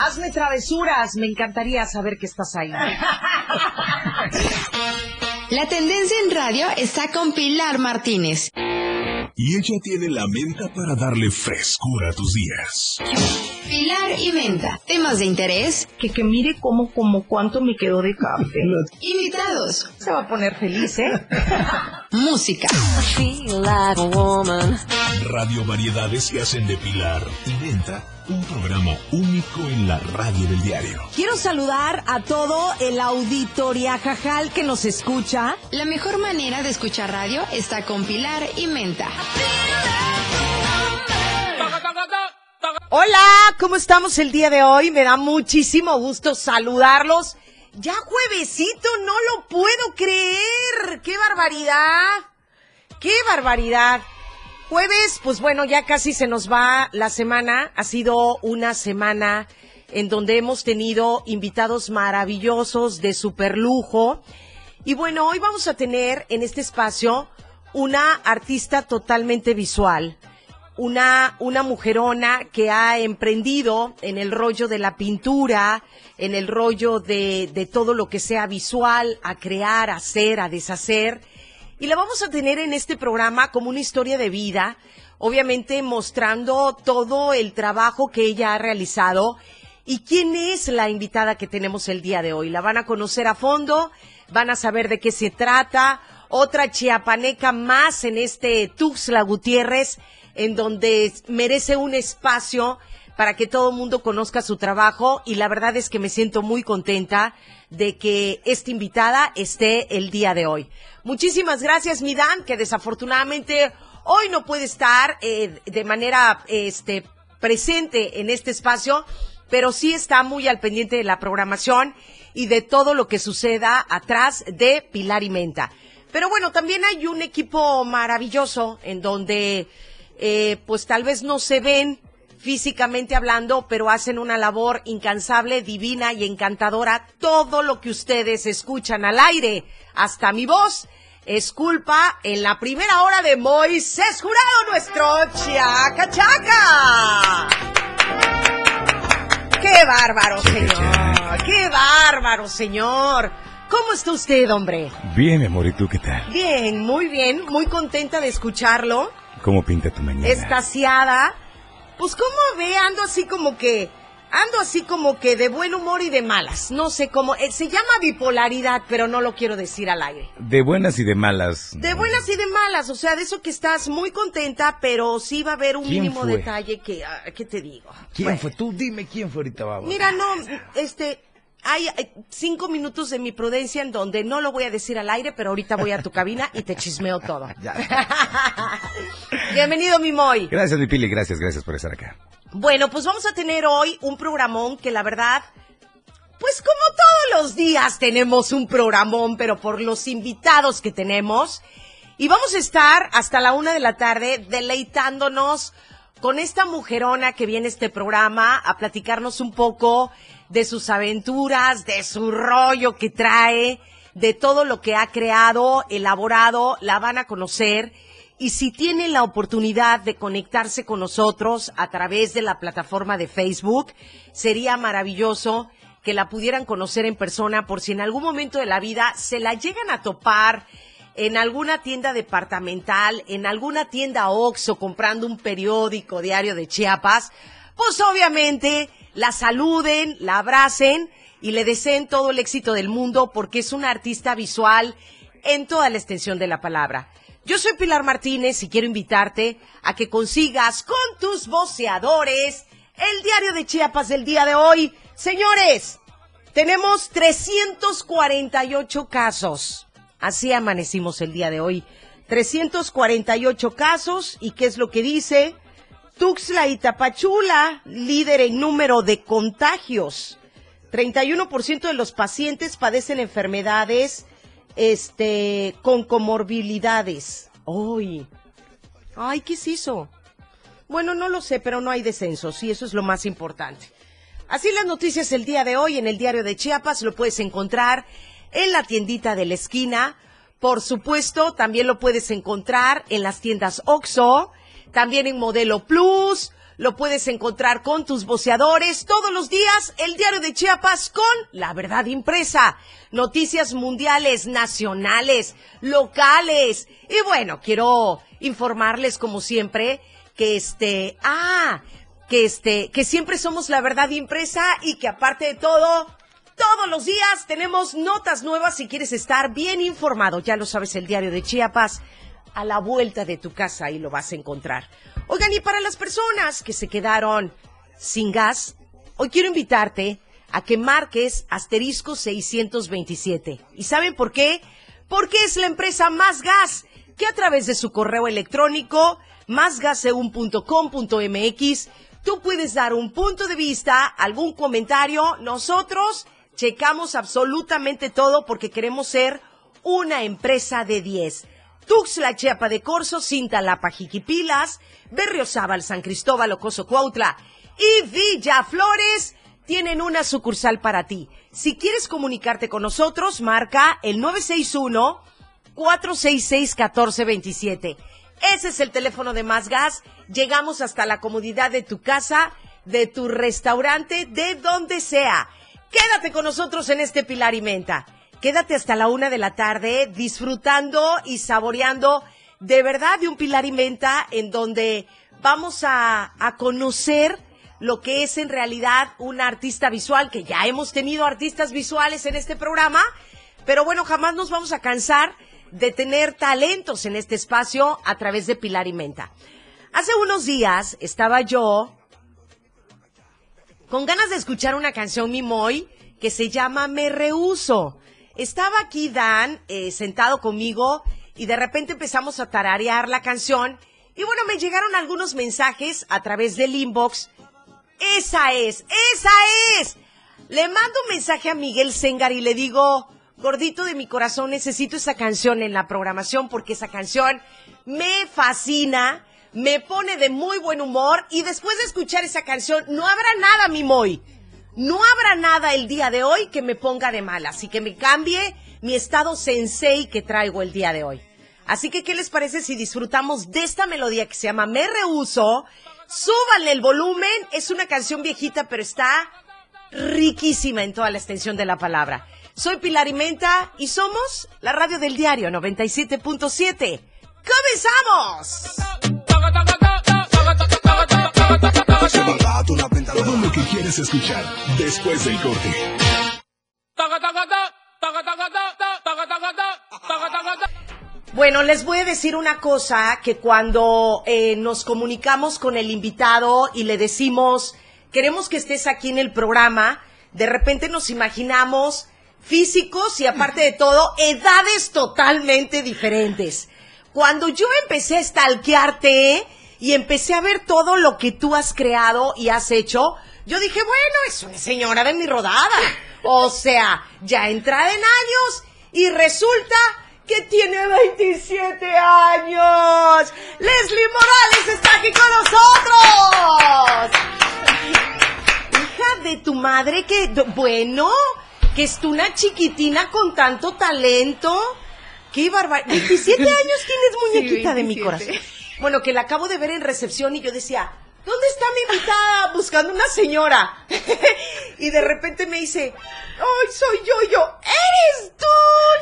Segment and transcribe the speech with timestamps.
[0.00, 2.70] Hazme travesuras, me encantaría saber que estás ahí.
[5.50, 8.50] La tendencia en radio está con Pilar Martínez.
[9.36, 12.98] Y ella tiene la menta para darle frescura a tus días.
[13.68, 14.80] Pilar y Menta.
[14.86, 15.88] Temas de interés.
[15.98, 18.60] Que, que mire cómo, como cuánto me quedó de café.
[19.00, 19.90] Invitados.
[19.98, 21.26] Se va a poner feliz, ¿eh?
[22.12, 22.66] Música.
[25.22, 30.60] Radio Variedades que hacen de Pilar y Menta un programa único en la radio del
[30.62, 31.00] diario.
[31.14, 35.56] Quiero saludar a todo el auditoria jajal que nos escucha.
[35.70, 39.08] La mejor manera de escuchar radio está con Pilar y Menta.
[42.90, 44.90] Hola, ¿cómo estamos el día de hoy?
[44.90, 47.36] Me da muchísimo gusto saludarlos.
[47.74, 51.00] Ya juevesito, no lo puedo creer.
[51.02, 52.18] ¡Qué barbaridad!
[53.00, 54.02] ¡Qué barbaridad!
[54.68, 57.72] Jueves, pues bueno, ya casi se nos va la semana.
[57.76, 59.46] Ha sido una semana
[59.92, 64.22] en donde hemos tenido invitados maravillosos de super lujo.
[64.84, 67.28] Y bueno, hoy vamos a tener en este espacio
[67.72, 70.18] una artista totalmente visual,
[70.76, 75.84] una, una mujerona que ha emprendido en el rollo de la pintura,
[76.20, 81.22] en el rollo de, todo lo que sea visual, a crear, a hacer, a deshacer.
[81.78, 84.76] Y la vamos a tener en este programa como una historia de vida,
[85.16, 89.38] obviamente mostrando todo el trabajo que ella ha realizado.
[89.86, 92.50] ¿Y quién es la invitada que tenemos el día de hoy?
[92.50, 93.90] La van a conocer a fondo,
[94.30, 96.02] van a saber de qué se trata.
[96.28, 99.98] Otra chiapaneca más en este Tuxtla Gutiérrez,
[100.34, 102.78] en donde merece un espacio
[103.20, 106.40] para que todo el mundo conozca su trabajo y la verdad es que me siento
[106.40, 107.34] muy contenta
[107.68, 110.70] de que esta invitada esté el día de hoy.
[111.04, 113.72] Muchísimas gracias, Midan, que desafortunadamente
[114.04, 117.04] hoy no puede estar eh, de manera este,
[117.40, 119.04] presente en este espacio,
[119.50, 121.94] pero sí está muy al pendiente de la programación
[122.32, 125.70] y de todo lo que suceda atrás de Pilar y Menta.
[126.10, 129.68] Pero bueno, también hay un equipo maravilloso en donde
[130.18, 132.00] eh, pues tal vez no se ven
[132.40, 137.06] físicamente hablando, pero hacen una labor incansable, divina y encantadora.
[137.18, 139.64] Todo lo que ustedes escuchan al aire,
[139.94, 140.88] hasta mi voz,
[141.26, 145.04] es culpa en la primera hora de Moisés Jurado, nuestro
[145.44, 147.48] chaca chaca.
[149.60, 151.44] ¡Qué bárbaro, señor!
[151.44, 153.30] ¡Qué bárbaro, señor!
[153.68, 154.90] ¿Cómo está usted, hombre?
[155.14, 156.24] Bien, amor, ¿y tú qué tal?
[156.32, 159.12] Bien, muy bien, muy contenta de escucharlo.
[159.42, 160.26] ¿Cómo pinta tu mañana?
[160.26, 161.34] Estasiada.
[162.00, 162.76] Pues, ¿cómo ve?
[162.76, 163.88] Ando así como que
[164.32, 166.70] ando así como que de buen humor y de malas.
[166.70, 167.34] No sé cómo.
[167.34, 170.28] eh, se llama bipolaridad, pero no lo quiero decir al aire.
[170.38, 171.72] De buenas y de malas.
[171.76, 175.42] De buenas y de malas, o sea, de eso que estás muy contenta, pero sí
[175.42, 176.36] va a haber un ¿Quién mínimo fue?
[176.36, 177.90] detalle que, ah, ¿qué te digo?
[178.14, 178.50] ¿Quién Bueno, fue?
[178.52, 179.88] Tú dime quién fue ahorita, vamos.
[179.88, 180.24] Mira, no,
[180.76, 181.20] este,
[181.62, 185.10] hay eh, cinco minutos de mi prudencia en donde no lo voy a decir al
[185.10, 187.48] aire, pero ahorita voy a tu cabina y te chismeo todo.
[189.54, 190.48] Bienvenido, mi Moy.
[190.48, 192.16] Gracias, mi Pili, gracias, gracias por estar acá.
[192.52, 195.42] Bueno, pues vamos a tener hoy un programón que la verdad,
[196.38, 201.62] pues como todos los días tenemos un programón, pero por los invitados que tenemos.
[202.16, 205.72] Y vamos a estar hasta la una de la tarde deleitándonos
[206.20, 210.10] con esta mujerona que viene a este programa a platicarnos un poco
[210.50, 213.80] de sus aventuras, de su rollo que trae,
[214.14, 217.92] de todo lo que ha creado, elaborado, la van a conocer.
[218.36, 223.28] Y si tienen la oportunidad de conectarse con nosotros a través de la plataforma de
[223.28, 223.92] Facebook,
[224.32, 225.70] sería maravilloso
[226.02, 229.38] que la pudieran conocer en persona por si en algún momento de la vida se
[229.38, 230.66] la llegan a topar
[231.14, 237.30] en alguna tienda departamental, en alguna tienda Oxxo comprando un periódico diario de Chiapas,
[237.76, 241.10] pues obviamente la saluden, la abracen
[241.40, 244.94] y le deseen todo el éxito del mundo porque es una artista visual
[245.42, 247.10] en toda la extensión de la palabra.
[247.44, 252.66] Yo soy Pilar Martínez y quiero invitarte a que consigas con tus voceadores
[252.96, 254.92] el diario de Chiapas del día de hoy.
[255.14, 255.98] Señores,
[256.52, 259.86] tenemos 348 casos.
[260.18, 261.82] Así amanecimos el día de hoy.
[262.28, 264.36] 348 casos.
[264.40, 265.56] ¿Y qué es lo que dice?
[266.20, 270.36] Tuxtla y Tapachula, líder en número de contagios.
[270.92, 274.26] 31% de los pacientes padecen enfermedades
[274.76, 277.50] este, con comorbilidades.
[277.66, 278.26] ¡Ay!
[279.16, 280.10] ¡Ay, qué se hizo!
[280.88, 283.86] Bueno, no lo sé, pero no hay descensos y eso es lo más importante.
[284.46, 288.04] Así las noticias el día de hoy en el diario de Chiapas lo puedes encontrar
[288.52, 290.18] en la tiendita de la esquina.
[290.58, 294.52] Por supuesto, también lo puedes encontrar en las tiendas OXO,
[294.92, 300.40] también en Modelo Plus, lo puedes encontrar con tus voceadores todos los días, el diario
[300.40, 302.78] de Chiapas con la verdad impresa,
[303.10, 306.88] noticias mundiales, nacionales, locales.
[307.10, 310.00] Y bueno, quiero informarles como siempre
[310.34, 311.82] que este, ah,
[312.30, 316.06] que este, que siempre somos la verdad impresa y que aparte de todo,
[316.56, 320.38] todos los días tenemos notas nuevas si quieres estar bien informado.
[320.38, 322.00] Ya lo sabes, el diario de Chiapas
[322.54, 324.88] a la vuelta de tu casa ahí lo vas a encontrar.
[325.26, 327.52] Oigan, y para las personas que se quedaron
[327.98, 328.76] sin gas,
[329.16, 330.20] hoy quiero invitarte
[330.52, 333.60] a que marques asterisco 627.
[333.74, 334.60] ¿Y saben por qué?
[335.08, 336.84] Porque es la empresa Más Gas,
[337.16, 341.88] que a través de su correo electrónico, másgaseun.com.mx,
[342.24, 345.36] tú puedes dar un punto de vista, algún comentario.
[345.40, 346.26] Nosotros
[346.56, 349.40] checamos absolutamente todo porque queremos ser
[349.82, 351.46] una empresa de 10.
[351.90, 354.78] Tuxtla Chiapa de Corzo, Cintalapa Jiquipilas,
[355.10, 357.36] Berriozábal, San Cristóbal, Ocoso Cuautla
[357.76, 359.34] y Villa Flores
[359.66, 361.28] tienen una sucursal para ti.
[361.50, 365.20] Si quieres comunicarte con nosotros, marca el 961
[365.74, 367.96] 466 1427.
[368.54, 370.04] Ese es el teléfono de Más Gas.
[370.32, 372.52] Llegamos hasta la comodidad de tu casa,
[372.84, 375.48] de tu restaurante, de donde sea.
[375.90, 378.06] Quédate con nosotros en este Pilar y Menta.
[378.40, 382.24] Quédate hasta la una de la tarde disfrutando y saboreando
[382.58, 385.06] de verdad de un Pilar y Menta en donde
[385.42, 387.38] vamos a, a conocer
[387.80, 392.34] lo que es en realidad una artista visual, que ya hemos tenido artistas visuales en
[392.34, 393.02] este programa,
[393.66, 395.34] pero bueno, jamás nos vamos a cansar
[395.70, 399.32] de tener talentos en este espacio a través de Pilar y Menta.
[399.92, 401.94] Hace unos días estaba yo
[403.90, 405.88] con ganas de escuchar una canción Mimoy
[406.18, 407.98] que se llama Me Rehuso.
[408.36, 411.02] Estaba aquí Dan eh, sentado conmigo
[411.36, 413.78] y de repente empezamos a tararear la canción
[414.14, 417.30] y bueno, me llegaron algunos mensajes a través del inbox.
[418.18, 418.84] Esa es,
[419.14, 419.30] esa
[419.80, 419.96] es.
[420.48, 424.96] Le mando un mensaje a Miguel Sengar y le digo, gordito de mi corazón, necesito
[424.96, 427.40] esa canción en la programación porque esa canción
[427.84, 433.06] me fascina, me pone de muy buen humor y después de escuchar esa canción no
[433.06, 434.22] habrá nada, mi Moy.
[434.76, 437.96] No habrá nada el día de hoy que me ponga de mal, así que me
[437.96, 441.20] cambie mi estado sensei que traigo el día de hoy.
[441.66, 445.64] Así que, ¿qué les parece si disfrutamos de esta melodía que se llama Me Rehuso?
[446.08, 449.30] Súbanle el volumen, es una canción viejita, pero está
[449.92, 452.26] riquísima en toda la extensión de la palabra.
[452.54, 457.00] Soy Pilar Imenta y somos la radio del diario 97.7.
[457.46, 458.90] ¡Comenzamos!
[462.12, 464.44] Todo lo que quieres escuchar
[464.78, 465.74] después del corte.
[471.32, 476.68] Bueno, les voy a decir una cosa, que cuando eh, nos comunicamos con el invitado
[476.74, 477.76] y le decimos,
[478.12, 480.02] queremos que estés aquí en el programa,
[480.32, 482.08] de repente nos imaginamos
[482.40, 486.68] físicos y aparte de todo, edades totalmente diferentes.
[487.12, 489.46] Cuando yo empecé a stalkearte
[489.80, 493.16] y empecé a ver todo lo que tú has creado y has hecho,
[493.46, 495.68] yo dije, bueno, es una señora de mi rodada.
[496.22, 499.76] O sea, ya entrada en años y resulta
[500.26, 503.32] que tiene 27 años.
[503.58, 507.10] Leslie Morales está aquí con nosotros.
[508.72, 511.10] Hija de tu madre que, bueno,
[511.74, 514.76] que es tú una chiquitina con tanto talento.
[515.32, 515.86] Qué barbaridad.
[515.88, 518.04] 27 años tienes muñequita de mi 27.
[518.04, 518.49] corazón.
[518.80, 520.90] Bueno, que la acabo de ver en recepción y yo decía,
[521.26, 522.52] ¿dónde está mi invitada?
[522.54, 523.84] Buscando una señora.
[524.78, 527.30] y de repente me dice, ¡ay, soy yo!
[527.30, 528.46] Yo, ¡eres tú!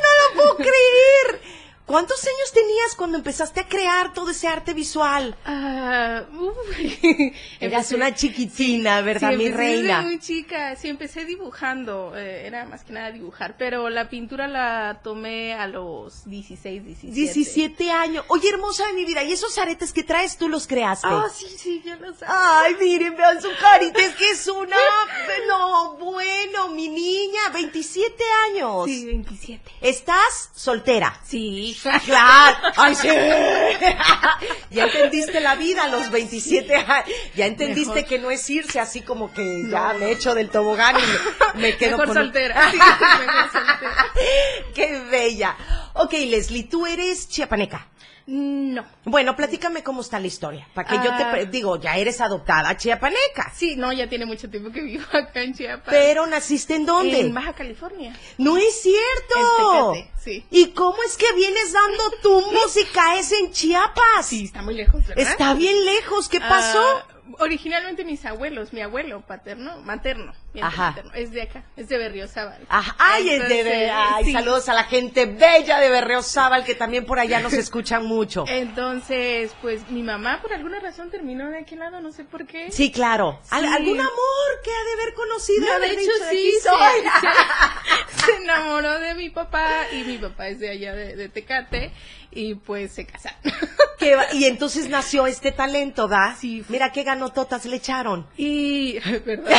[0.01, 1.58] ¡No lo puedo creer!
[1.89, 5.35] ¿Cuántos años tenías cuando empezaste a crear todo ese arte visual?
[5.43, 6.55] Ah, uf.
[7.59, 10.01] Eras una chiquitina, ¿verdad, sí, mi empecé desde reina?
[10.03, 14.99] muy chica, sí, empecé dibujando, eh, era más que nada dibujar, pero la pintura la
[15.03, 17.11] tomé a los 16, 17.
[17.11, 18.23] 17 años.
[18.27, 21.07] Oye, hermosa de mi vida, ¿y esos aretes que traes tú los creaste?
[21.09, 22.23] Ah, sí, sí, yo lo sé.
[22.27, 24.77] Ay, miren, vean su carita, es que es una...
[25.47, 28.85] No, bueno, mi niña, 27 años.
[28.85, 29.71] Sí, 27.
[29.81, 31.19] ¿Estás soltera?
[31.23, 31.78] Sí.
[32.05, 33.07] Claro, ay sí.
[34.71, 37.09] ya entendiste la vida a los 27 años.
[37.35, 38.09] Ya entendiste Mejor.
[38.09, 41.01] que no es irse así como que ya me echo del tobogán y
[41.57, 42.71] me, me quedo Mejor con soltera.
[42.71, 44.05] Mejor soltera.
[44.73, 45.55] Qué bella.
[45.93, 47.87] Ok, Leslie, tú eres chiapaneca.
[48.31, 48.85] No.
[49.05, 50.67] Bueno, platícame cómo está la historia.
[50.75, 51.45] Para que yo te Ah.
[51.49, 53.51] digo, ya eres adoptada chiapaneca.
[53.55, 55.87] Sí, no, ya tiene mucho tiempo que vivo acá en Chiapas.
[55.89, 57.21] Pero naciste en dónde?
[57.21, 58.15] En Baja California.
[58.37, 59.95] No es cierto.
[60.23, 60.45] Sí.
[60.51, 64.27] ¿Y cómo es que vienes dando tumbos y caes en Chiapas?
[64.27, 65.25] Sí, está muy lejos, ¿verdad?
[65.31, 66.29] Está bien lejos.
[66.29, 66.83] ¿Qué pasó?
[66.83, 67.05] Ah,
[67.39, 70.89] originalmente mis abuelos, mi abuelo paterno, materno, miento, Ajá.
[70.89, 72.65] materno, es de acá, es de Berriozábal.
[72.69, 74.33] Ajá, ay, es de, ay, sí.
[74.33, 78.45] saludos a la gente bella de Berreozábal que también por allá nos escuchan mucho.
[78.47, 82.71] Entonces, pues mi mamá por alguna razón terminó de aquel lado, no sé por qué.
[82.71, 83.39] Sí, claro.
[83.49, 83.65] Al-.
[83.65, 85.61] ¿Algún amor que ha de haber conocido?
[85.61, 86.69] No, de haber hecho dicho, sí, se-
[88.25, 91.91] se enamoró de mi papá y mi papá es de allá de, de Tecate
[92.31, 93.39] y pues se casaron.
[93.97, 96.35] Qué va- y entonces nació este talento, ¿da?
[96.39, 96.63] Sí.
[96.69, 98.27] Mira qué ganototas le echaron.
[98.37, 99.45] Y, perdón.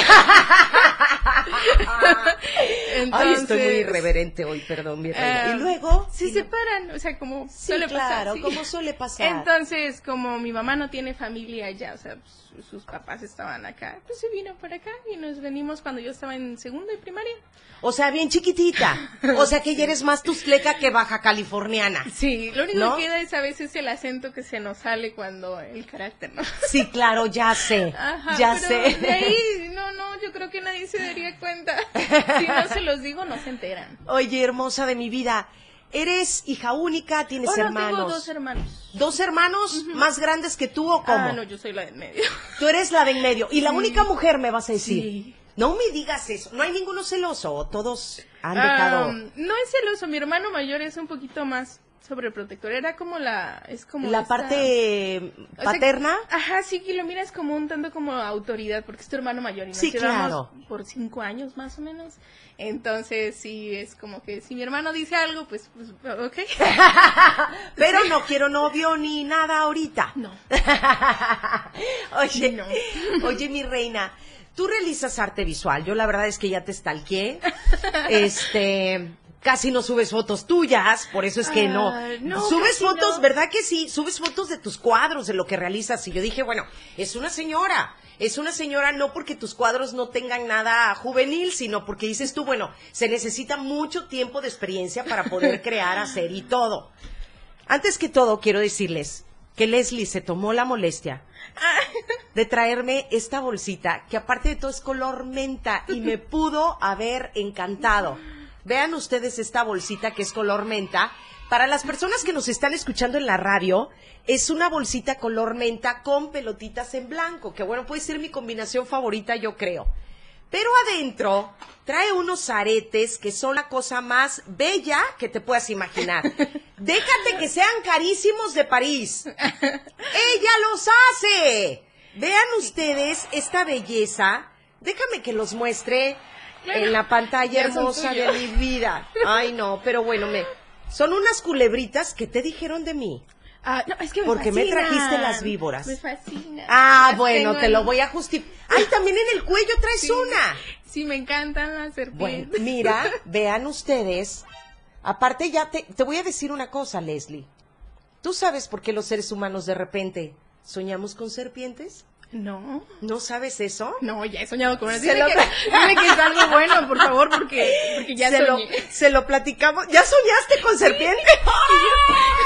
[1.92, 2.64] Ay,
[2.96, 5.44] estoy muy Entonces, irreverente hoy, perdón, mi reina.
[5.44, 6.08] Ah, y luego...
[6.12, 8.34] Se y- separan, o sea, como Sí, suele claro, pasar.
[8.36, 8.40] sí.
[8.42, 9.26] como suele pasar.
[9.28, 13.98] Entonces, como mi mamá no tiene familia allá, o sea, pues, sus papás estaban acá,
[14.06, 17.32] pues se vino para acá y nos venimos cuando yo estaba en segundo y primaria.
[17.82, 18.96] O sea, bien chiquitita.
[19.38, 22.04] O sea, que ya eres más tustleca que baja californiana.
[22.12, 22.96] Sí, lo único ¿No?
[22.96, 26.42] que queda es a veces el acento que se nos sale cuando el carácter, ¿no?
[26.68, 27.94] Sí, claro, ya sé.
[27.96, 28.96] Ajá, ya pero sé.
[28.98, 31.76] de ahí, no, no, yo creo que nadie se daría cuenta.
[32.38, 33.98] Si no se los digo, no se enteran.
[34.06, 35.48] Oye, hermosa de mi vida,
[35.92, 37.98] eres hija única, tienes Oh, no, hermanos.
[37.98, 38.90] tengo dos hermanos.
[38.94, 41.18] ¿Dos hermanos más grandes que tú o cómo?
[41.18, 42.22] Ah, no, yo soy la del medio.
[42.58, 43.48] Tú eres la de en medio.
[43.50, 45.02] Y la única mujer me vas a decir.
[45.02, 45.36] Sí.
[45.56, 46.50] No me digas eso.
[46.54, 47.68] No hay ninguno celoso.
[47.70, 49.10] Todos han dejado.
[49.10, 52.72] Ah, no es celoso, mi hermano mayor es un poquito más sobreprotector.
[52.72, 53.62] Era como la.
[53.68, 56.16] Es como la esta- parte o sea, paterna.
[56.30, 59.66] ajá, sí, que lo miras como un tanto como autoridad, porque es tu hermano mayor
[59.66, 60.50] y nos Sí, llevamos claro.
[60.68, 62.14] por cinco años más o menos.
[62.58, 66.36] Entonces, sí, es como que si mi hermano dice algo, pues, pues ok.
[67.76, 70.12] Pero no quiero novio ni nada ahorita.
[70.16, 70.30] No.
[72.18, 72.64] oye, No.
[73.26, 74.12] oye, mi reina,
[74.54, 75.84] tú realizas arte visual.
[75.84, 77.40] Yo la verdad es que ya te stalkeé.
[78.10, 79.08] Este,
[79.40, 81.88] casi no subes fotos tuyas, por eso es que no.
[81.88, 83.22] Ah, no, subes fotos, no.
[83.22, 83.88] ¿verdad que sí?
[83.88, 86.06] Subes fotos de tus cuadros, de lo que realizas.
[86.08, 86.64] Y yo dije, bueno,
[86.96, 87.96] es una señora.
[88.18, 92.44] Es una señora no porque tus cuadros no tengan nada juvenil, sino porque dices tú,
[92.44, 96.90] bueno, se necesita mucho tiempo de experiencia para poder crear, hacer y todo.
[97.66, 99.24] Antes que todo, quiero decirles
[99.56, 101.22] que Leslie se tomó la molestia
[102.34, 107.30] de traerme esta bolsita, que aparte de todo es color menta y me pudo haber
[107.34, 108.18] encantado.
[108.64, 111.12] Vean ustedes esta bolsita que es color menta.
[111.48, 113.90] Para las personas que nos están escuchando en la radio,
[114.26, 118.86] es una bolsita color menta con pelotitas en blanco, que bueno, puede ser mi combinación
[118.86, 119.86] favorita, yo creo.
[120.50, 121.52] Pero adentro
[121.84, 126.22] trae unos aretes que son la cosa más bella que te puedas imaginar.
[126.76, 129.26] Déjate que sean carísimos de París.
[129.26, 131.82] ¡Ella los hace!
[132.16, 134.50] Vean ustedes esta belleza.
[134.80, 136.16] Déjame que los muestre
[136.66, 139.08] en la pantalla hermosa de mi vida.
[139.26, 140.44] Ay, no, pero bueno, me...
[140.90, 143.24] Son unas culebritas que te dijeron de mí.
[143.62, 145.86] Ah, no, es que me Porque me trajiste las víboras.
[145.86, 146.64] Me fascina.
[146.68, 148.54] Ah, Las bueno, te lo voy a justificar.
[148.68, 150.10] Ay, también en el cuello traes Sí.
[150.10, 150.56] una.
[150.88, 152.60] Sí, me encantan las Bueno, serpientes.
[152.60, 154.44] mira, vean ustedes.
[155.02, 157.46] Aparte ya te, te voy a decir una cosa, Leslie.
[158.22, 162.04] ¿Tú sabes por qué los seres humanos de repente soñamos con serpientes?
[162.32, 163.96] No, ¿No sabes eso?
[164.02, 165.00] no, ya he soñado con eso.
[165.00, 165.34] Dime, lo- que,
[165.66, 168.84] dime que es algo bueno, por favor, porque, porque ya se, lo, soñé.
[168.90, 169.88] se lo platicamos.
[169.88, 171.22] ¿Ya soñaste con serpiente?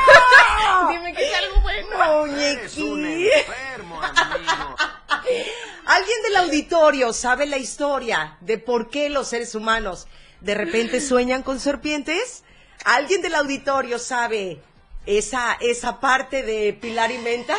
[0.90, 1.86] Dime que es algo bueno.
[2.26, 3.28] Muñequí.
[5.86, 10.06] ¿Alguien del auditorio sabe la historia de por qué los seres humanos
[10.40, 12.42] de repente sueñan con serpientes?
[12.86, 14.60] ¿Alguien del auditorio sabe
[15.06, 17.56] esa, esa parte de Pilar y Menta?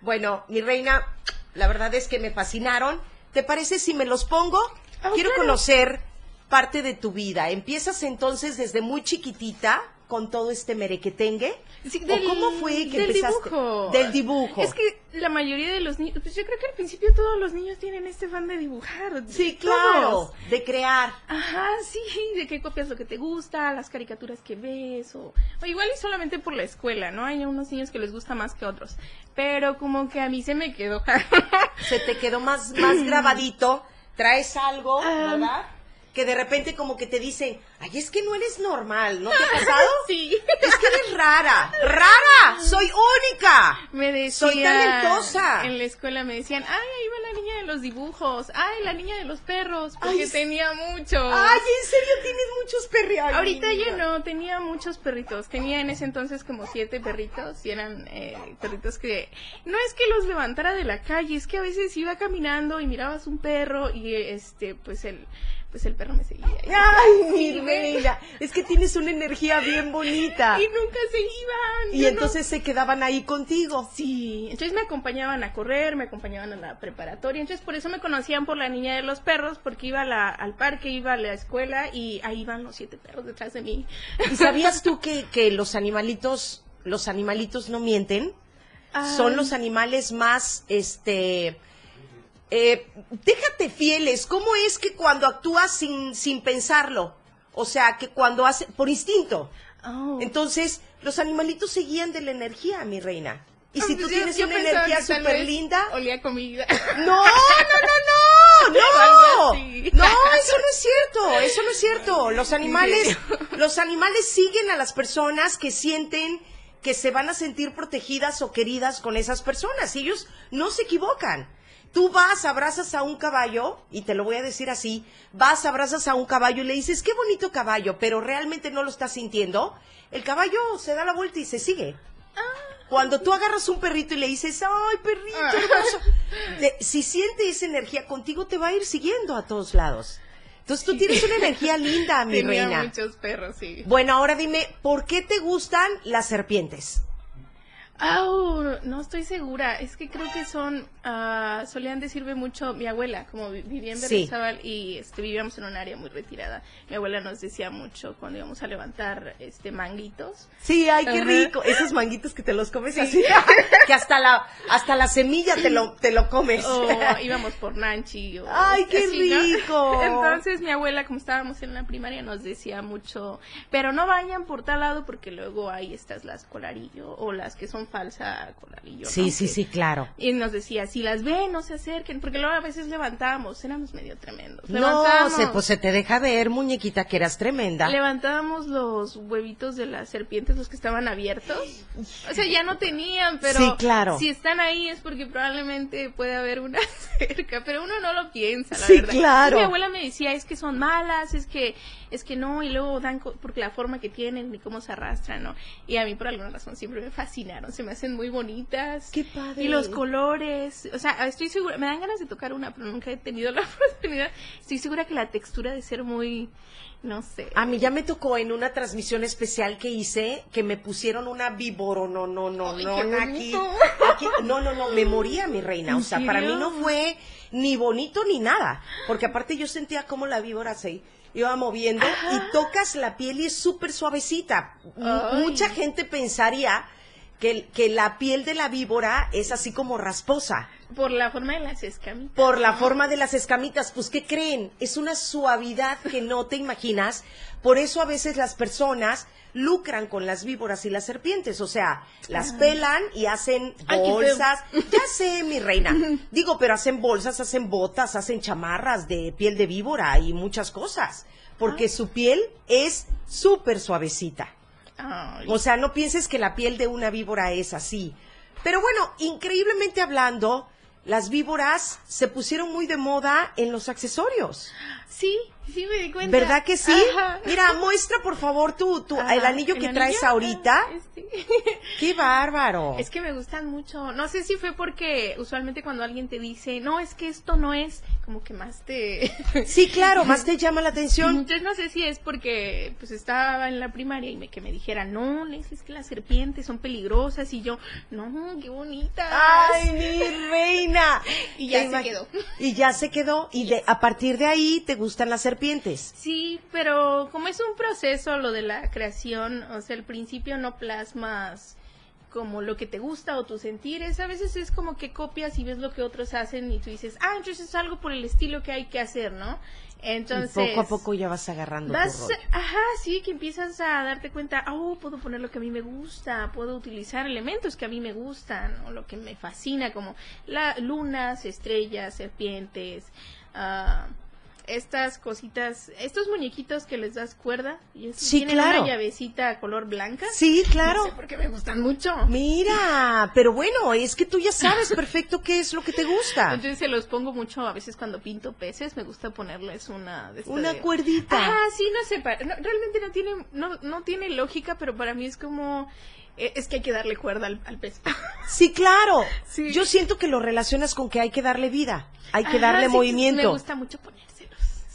[0.00, 1.06] Bueno, mi reina,
[1.54, 3.00] la verdad es que me fascinaron.
[3.32, 4.60] ¿Te parece si me los pongo?
[5.02, 5.42] Ah, Quiero claro.
[5.42, 6.00] conocer
[6.48, 7.50] parte de tu vida.
[7.50, 11.54] ¿Empiezas entonces desde muy chiquitita con todo este merequetengue?
[11.88, 13.44] Sí, ¿O cómo fue que del empezaste?
[13.50, 13.90] dibujo.
[13.92, 14.62] Del dibujo.
[14.62, 17.52] Es que la mayoría de los niños, pues yo creo que al principio todos los
[17.52, 19.22] niños tienen este fan de dibujar.
[19.28, 19.74] Sí, Todos.
[19.74, 21.12] claro, de crear.
[21.28, 22.00] Ajá, sí,
[22.36, 25.98] de que copias lo que te gusta, las caricaturas que ves, o, o igual y
[25.98, 27.24] solamente por la escuela, ¿no?
[27.24, 28.96] Hay unos niños que les gusta más que otros,
[29.34, 31.02] pero como que a mí se me quedó.
[31.88, 33.84] Se te quedó más, más grabadito.
[34.16, 35.28] Traes algo, Ah.
[35.32, 35.62] ¿verdad?
[36.18, 39.36] Que de repente como que te dicen, ay, es que no eres normal, ¿no te
[39.36, 39.88] ha pasado?
[40.08, 40.36] sí.
[40.62, 43.78] Es que eres rara, rara, soy única.
[43.92, 45.64] Me decían, Soy talentosa.
[45.64, 48.50] En la escuela me decían, ay, ahí va la niña de los dibujos.
[48.52, 51.32] Ay, la niña de los perros, porque Ay, tenía muchos.
[51.32, 53.34] Ay, ¿en serio tienes muchos perritos?
[53.34, 55.48] Ahorita ya no, tenía muchos perritos.
[55.48, 59.30] Tenía en ese entonces como siete perritos y eran eh, perritos que
[59.64, 62.88] no es que los levantara de la calle, es que a veces iba caminando y
[62.88, 65.24] mirabas un perro y este, pues el,
[65.70, 66.46] pues el perro me seguía.
[66.64, 68.18] Y, Ay, mi reina.
[68.40, 70.58] Es que tienes una energía bien bonita.
[70.60, 71.94] y nunca se iban.
[71.94, 73.90] Y no- entonces se quedaban ahí contigo.
[73.94, 77.98] Sí, entonces me acompañaban a correr, me acompañaban a la preparatoria, entonces por eso me
[78.00, 81.16] conocían por la niña de los perros, porque iba a la- al parque, iba a
[81.18, 83.84] la escuela y ahí iban los siete perros detrás de mí.
[84.32, 88.32] ¿Y sabías tú que, que los animalitos, los animalitos no mienten?
[89.16, 91.58] Son los animales más, este,
[92.50, 92.86] eh,
[93.24, 94.26] déjate fieles.
[94.26, 97.14] ¿Cómo es que cuando actúas sin, sin pensarlo?
[97.52, 99.50] O sea, que cuando hace, por instinto.
[99.84, 100.18] Oh.
[100.20, 103.44] Entonces, los animalitos se guían de la energía, mi reina.
[103.74, 106.66] Y si Ah, tú pues yo- tienes yo una energía súper linda, Olía comida.
[106.98, 109.54] no, no, no, no, no.
[109.54, 112.30] No, eso no es cierto, eso no es cierto.
[112.30, 113.16] Los animales,
[113.52, 116.40] los animales siguen a las personas que sienten
[116.82, 119.94] que se van a sentir protegidas o queridas con esas personas.
[119.96, 121.48] Y ellos no se equivocan.
[121.92, 126.06] Tú vas, abrazas a un caballo, y te lo voy a decir así, vas, abrazas
[126.06, 129.74] a un caballo y le dices, qué bonito caballo, pero realmente no lo estás sintiendo.
[130.10, 131.96] El caballo se da la vuelta y se sigue.
[132.88, 135.50] Cuando tú agarras un perrito y le dices, ay, perrito Ah.
[135.52, 135.98] hermoso,
[136.60, 140.20] te- si siente esa energía contigo, te va a ir siguiendo a todos lados.
[140.60, 142.84] Entonces tú tienes una energía linda, mi Tenía reina.
[142.84, 143.82] muchos perros, sí.
[143.86, 147.02] Bueno, ahora dime, ¿por qué te gustan las serpientes?
[148.00, 149.80] Au, no estoy segura.
[149.80, 153.98] Es que creo que son, ah, solían decirme mucho mi abuela, como vi- vivía en
[153.98, 154.04] Sí.
[154.06, 156.62] Berriozábal y este, vivíamos en un área muy retirada.
[156.88, 160.48] Mi abuela nos decía mucho cuando íbamos a levantar este manguitos.
[160.60, 161.62] Sí, ay, qué rico.
[161.64, 163.22] Esos manguitos que te los comes así,
[163.86, 166.64] que hasta la, hasta la semilla te lo, te lo comes.
[166.64, 166.86] O
[167.22, 168.38] íbamos por Nanchi.
[168.38, 169.40] O Ay, qué así, ¿no?
[169.42, 170.00] rico.
[170.04, 173.40] Entonces mi abuela, como estábamos en la primaria, nos decía mucho,
[173.70, 177.66] pero no vayan por tal lado porque luego hay estas las colarillo o las que
[177.66, 179.04] son falsa colarillo.
[179.04, 179.10] ¿no?
[179.10, 180.08] Sí, sí, Que- sí, claro.
[180.16, 183.92] Y nos decía, si las ven, no se acerquen, porque luego a veces levantábamos, éramos
[183.94, 184.68] medio tremendos.
[184.70, 187.88] No, se, pues se te deja ver, muñequita, que eras tremenda.
[187.88, 191.58] levantábamos los huevitos de las serpientes, los que estaban abiertos.
[192.30, 194.18] O sea, ya no tenían, pero Sí, claro.
[194.18, 196.78] si están ahí es porque probablemente puede haber una
[197.18, 199.12] cerca, pero uno no lo piensa, la Sí, verdad.
[199.12, 199.56] claro.
[199.56, 201.74] Y mi abuela me decía, es que son malas, es que
[202.10, 205.42] es que no, y luego dan porque la forma que tienen y cómo se arrastran,
[205.42, 205.54] ¿no?
[205.86, 209.08] Y a mí por alguna razón siempre me fascinaron, se me hacen muy bonitas.
[209.12, 209.62] Qué padre.
[209.62, 213.12] Y los colores, o sea, estoy segura, me dan ganas de tocar una, pero nunca
[213.12, 214.32] he tenido la oportunidad.
[214.60, 216.48] Estoy segura que la textura de ser muy,
[217.04, 217.46] no sé.
[217.54, 221.50] A mí ya me tocó en una transmisión especial que hice que me pusieron una
[221.50, 223.54] víbora, no, no, no, Ay, no, aquí,
[224.12, 226.58] aquí, no, no, no, me moría mi reina, o ¿En sea, para mí serio?
[226.58, 227.16] no fue
[227.52, 231.00] ni bonito ni nada, porque aparte yo sentía como la víbora se
[231.32, 234.74] iba moviendo y tocas la piel y es súper suavecita.
[235.00, 235.42] Ay.
[235.44, 236.84] Mucha gente pensaría
[237.38, 240.68] que, que la piel de la víbora es así como rasposa.
[240.94, 242.34] Por la forma de las escamitas.
[242.34, 244.70] Por la forma de las escamitas, pues ¿qué creen?
[244.80, 247.24] Es una suavidad que no te imaginas.
[247.62, 252.04] Por eso a veces las personas lucran con las víboras y las serpientes, o sea,
[252.28, 254.60] las pelan y hacen Ay, bolsas.
[254.72, 255.94] Ya sé, mi reina.
[256.30, 261.26] Digo, pero hacen bolsas, hacen botas, hacen chamarras de piel de víbora y muchas cosas,
[261.58, 264.54] porque su piel es súper suavecita.
[265.46, 268.14] O sea, no pienses que la piel de una víbora es así.
[268.64, 270.68] Pero bueno, increíblemente hablando,
[271.04, 274.72] las víboras se pusieron muy de moda en los accesorios.
[275.08, 275.38] Sí,
[275.72, 276.36] sí me di cuenta.
[276.36, 276.92] ¿Verdad que sí?
[277.16, 277.40] Ajá.
[277.44, 280.32] Mira, muestra por favor tu, tu Ajá, el anillo que ¿el traes anillo?
[280.32, 280.86] ahorita.
[280.88, 281.28] Ah, este.
[281.98, 282.96] ¡Qué bárbaro!
[282.98, 284.12] Es que me gustan mucho.
[284.12, 287.74] No sé si fue porque usualmente cuando alguien te dice, no, es que esto no
[287.74, 289.32] es, como que más te...
[289.66, 291.30] Sí, claro, más te llama la atención.
[291.30, 294.72] Entonces no sé si es porque pues estaba en la primaria y me, que me
[294.72, 297.78] dijera, no, es que las serpientes son peligrosas y yo,
[298.10, 299.28] no, qué bonitas.
[299.32, 301.22] ¡Ay, mi reina!
[301.58, 302.28] Y ya se quedó.
[302.58, 303.48] Y ya se quedó.
[303.52, 306.12] Y de, a partir de ahí te gustan las serpientes.
[306.16, 310.76] Sí, pero como es un proceso lo de la creación, o sea, al principio no
[310.76, 311.76] plasmas
[312.30, 315.64] como lo que te gusta o tus sentires, a veces es como que copias y
[315.64, 318.62] ves lo que otros hacen y tú dices, ah, entonces es algo por el estilo
[318.62, 319.58] que hay que hacer, ¿no?
[320.02, 320.56] Entonces...
[320.56, 322.34] y poco a poco ya vas agarrando tu Vas, rollo.
[322.52, 325.80] ajá, sí, que empiezas a darte cuenta, oh, puedo poner lo que a mí me
[325.80, 330.14] gusta, puedo utilizar elementos que a mí me gustan, o lo que me fascina, como
[330.46, 333.06] la, lunas, estrellas, serpientes,
[333.54, 334.06] ah,
[334.68, 337.78] estas cositas, estos muñequitos que les das cuerda.
[337.94, 338.82] Y Sí, tienen claro.
[338.82, 340.26] una llavecita color blanca.
[340.32, 341.04] Sí, claro.
[341.04, 342.14] No sé por qué me gustan mucho.
[342.28, 346.44] Mira, pero bueno, es que tú ya sabes perfecto qué es lo que te gusta.
[346.54, 350.42] Entonces se los pongo mucho a veces cuando pinto peces, me gusta ponerles una de
[350.46, 351.36] Una de- cuerdita.
[351.38, 355.26] Ah, sí, no sé, no, realmente no tiene no, no tiene lógica, pero para mí
[355.26, 355.90] es como
[356.36, 358.00] eh, es que hay que darle cuerda al, al pez.
[358.48, 359.24] Sí, claro.
[359.46, 359.72] Sí.
[359.72, 362.86] Yo siento que lo relacionas con que hay que darle vida, hay que Ajá, darle
[362.86, 363.42] sí, movimiento.
[363.42, 364.27] Me gusta mucho ponérselos.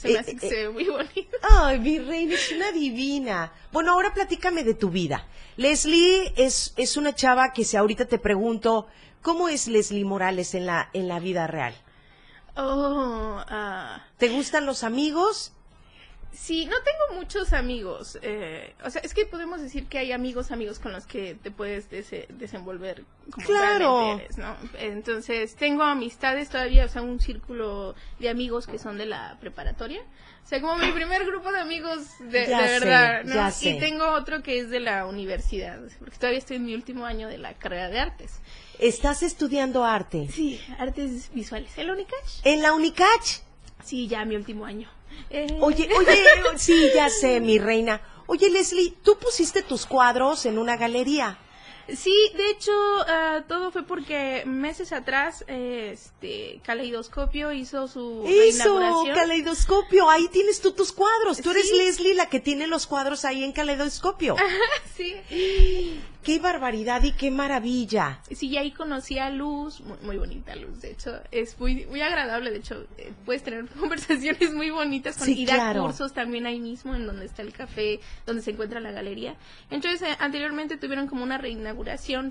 [0.03, 1.37] Se me Eh, hace que eh, se ve muy bonito.
[1.41, 3.51] Ay, mi reina, es una divina.
[3.71, 5.25] Bueno, ahora platícame de tu vida.
[5.57, 8.87] Leslie es, es una chava que si ahorita te pregunto,
[9.21, 11.73] ¿cómo es Leslie Morales en la, en la vida real?
[12.55, 15.53] Oh, ah, ¿Te gustan los amigos?
[16.33, 18.17] Sí, no tengo muchos amigos.
[18.21, 21.51] eh, o sea, es que podemos decir que hay amigos, amigos con los que te
[21.51, 23.97] puedes dese- desenvolver como Claro.
[23.99, 24.55] realmente eres, ¿no?
[24.79, 30.01] Entonces, tengo amistades todavía, o sea, un círculo de amigos que son de la preparatoria.
[30.43, 33.35] O sea, como mi primer grupo de amigos de, Ya de sé, verdad, ¿no?
[33.35, 33.69] ya sé.
[33.69, 37.29] Y tengo otro que es de la universidad, porque todavía estoy en mi último año
[37.29, 38.39] de la carrera de artes.
[38.79, 40.27] ¿Estás estudiando arte?
[40.29, 41.77] Sí, artes visuales.
[41.77, 42.27] ¿El Unicach?
[42.43, 43.39] ¿En la Unicach?
[43.85, 44.89] Sí, ya mi último año.
[45.29, 46.23] Eh, Oye, oye,
[46.57, 48.01] sí, ya sé, mi reina.
[48.27, 51.37] Oye, Leslie, tú pusiste tus cuadros en una galería.
[51.87, 52.71] Sí, de hecho,
[53.07, 59.15] ah, todo fue porque meses atrás, este, Caleidoscopio hizo su Eso, reinauguración.
[59.15, 61.41] caleidoscopio, ahí tienes tú tus cuadros.
[61.41, 61.77] Tú eres Sí.
[61.77, 64.35] Leslie la que tiene los cuadros ahí en caleidoscopio.
[64.95, 65.15] sí.
[66.23, 68.21] ¡Qué barbaridad y qué maravilla!
[68.31, 71.99] Sí, y ahí conocí a Luz, muy, muy bonita Luz, de hecho, es muy muy
[71.99, 75.81] agradable, de hecho, eh, puedes tener conversaciones muy bonitas con Sí, da claro.
[75.81, 79.35] cursos también ahí mismo, en donde está el café, donde se encuentra la galería.
[79.69, 81.37] Entonces, eh, anteriormente tuvieron como una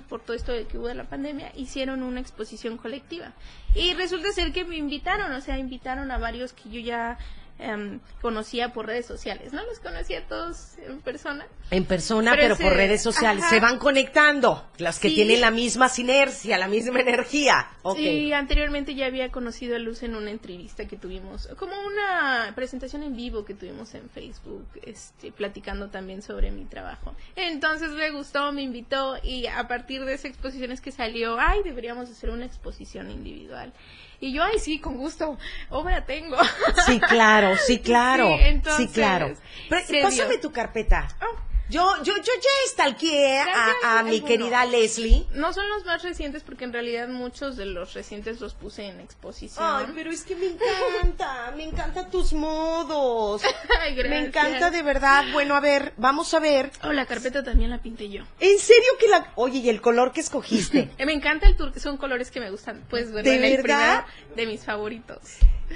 [0.01, 3.33] por todo esto de que hubo de la pandemia, hicieron una exposición colectiva.
[3.75, 7.19] Y resulta ser que me invitaron, o sea, invitaron a varios que yo ya
[7.59, 9.65] em, conocía por redes sociales, ¿no?
[9.67, 11.47] Los conocía todos en persona.
[11.71, 13.43] En persona, Pero pero, por redes sociales.
[13.45, 13.51] ajá.
[13.55, 14.67] Se van conectando.
[14.79, 15.15] Las que Sí.
[15.15, 17.69] tienen la misma sinergia, la misma energía.
[17.83, 17.99] Ok.
[17.99, 23.03] Y anteriormente ya había conocido a Luz en una entrevista que tuvimos, como una presentación
[23.05, 27.15] en vivo que tuvimos en Facebook, este, platicando también sobre mi trabajo.
[27.37, 31.61] Entonces le gustó, me invitó y a partir de esa exposición es que salió, ay,
[31.65, 33.73] deberíamos hacer una exposición individual.
[34.23, 35.37] Y yo, ay, sí, con gusto,
[35.69, 36.37] obra tengo.
[36.87, 38.29] Sí, claro, sí, claro.
[38.29, 39.35] Sí, Sí, entonces, claro.
[39.69, 40.41] Pero, pásame dio.
[40.41, 41.09] tu carpeta.
[41.21, 41.37] Oh,
[41.73, 44.27] Yo, yo, yo ya stalkeé a, a mi alguno.
[44.27, 45.25] querida Leslie.
[45.33, 49.01] no son los más recientes porque en realidad muchos de los recientes los puse en
[49.01, 49.65] exposición.
[49.67, 53.43] Ay, pero es que me encanta, me encantan tus modos.
[53.81, 55.25] Ay, Me encanta de verdad.
[55.33, 56.71] Bueno, a ver, vamos a ver.
[56.85, 58.23] Oh, la carpeta también la pinté yo.
[58.39, 59.33] ¿En serio que la...
[59.37, 60.91] Oye, ¿y el color que escogiste?
[60.99, 62.85] Eh, Me encanta el turquesa, son colores que me gustan.
[62.91, 64.05] Pues bueno, ¿De el verdad?
[64.37, 65.19] de mis favoritos.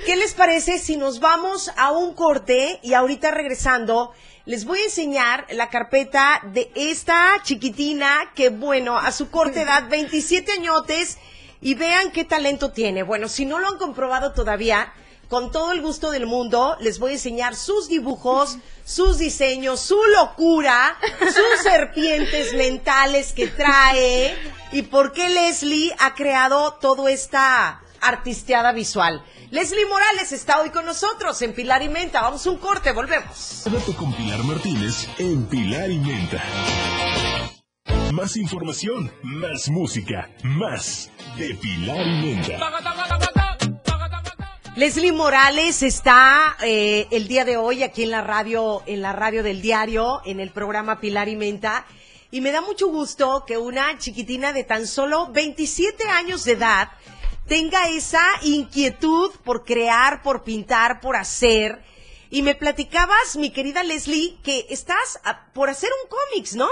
[0.04, 4.12] ¿Qué les parece si nos vamos a un corte y ahorita regresando
[4.46, 9.88] les voy a enseñar la carpeta de esta chiquitina que, bueno, a su corta edad,
[9.90, 11.18] 27 añotes,
[11.60, 13.02] y vean qué talento tiene.
[13.02, 14.92] Bueno, si no lo han comprobado todavía,
[15.28, 20.00] con todo el gusto del mundo, les voy a enseñar sus dibujos, sus diseños, su
[20.16, 24.36] locura, sus serpientes mentales que trae
[24.70, 29.24] y por qué Leslie ha creado toda esta artisteada visual.
[29.50, 32.20] Leslie Morales está hoy con nosotros en Pilar y Menta.
[32.20, 33.62] Vamos a un corte, volvemos.
[33.64, 36.42] Quédate con Pilar Martínez en Pilar y Menta.
[38.12, 42.58] Más información, más música, más de Pilar y Menta.
[44.76, 49.42] Leslie Morales está eh, el día de hoy aquí en la radio, en la radio
[49.42, 51.86] del diario, en el programa Pilar y Menta.
[52.30, 56.90] Y me da mucho gusto que una chiquitina de tan solo 27 años de edad
[57.46, 61.82] tenga esa inquietud por crear, por pintar, por hacer.
[62.30, 65.20] Y me platicabas, mi querida Leslie, que estás
[65.52, 66.68] por hacer un cómics, ¿no?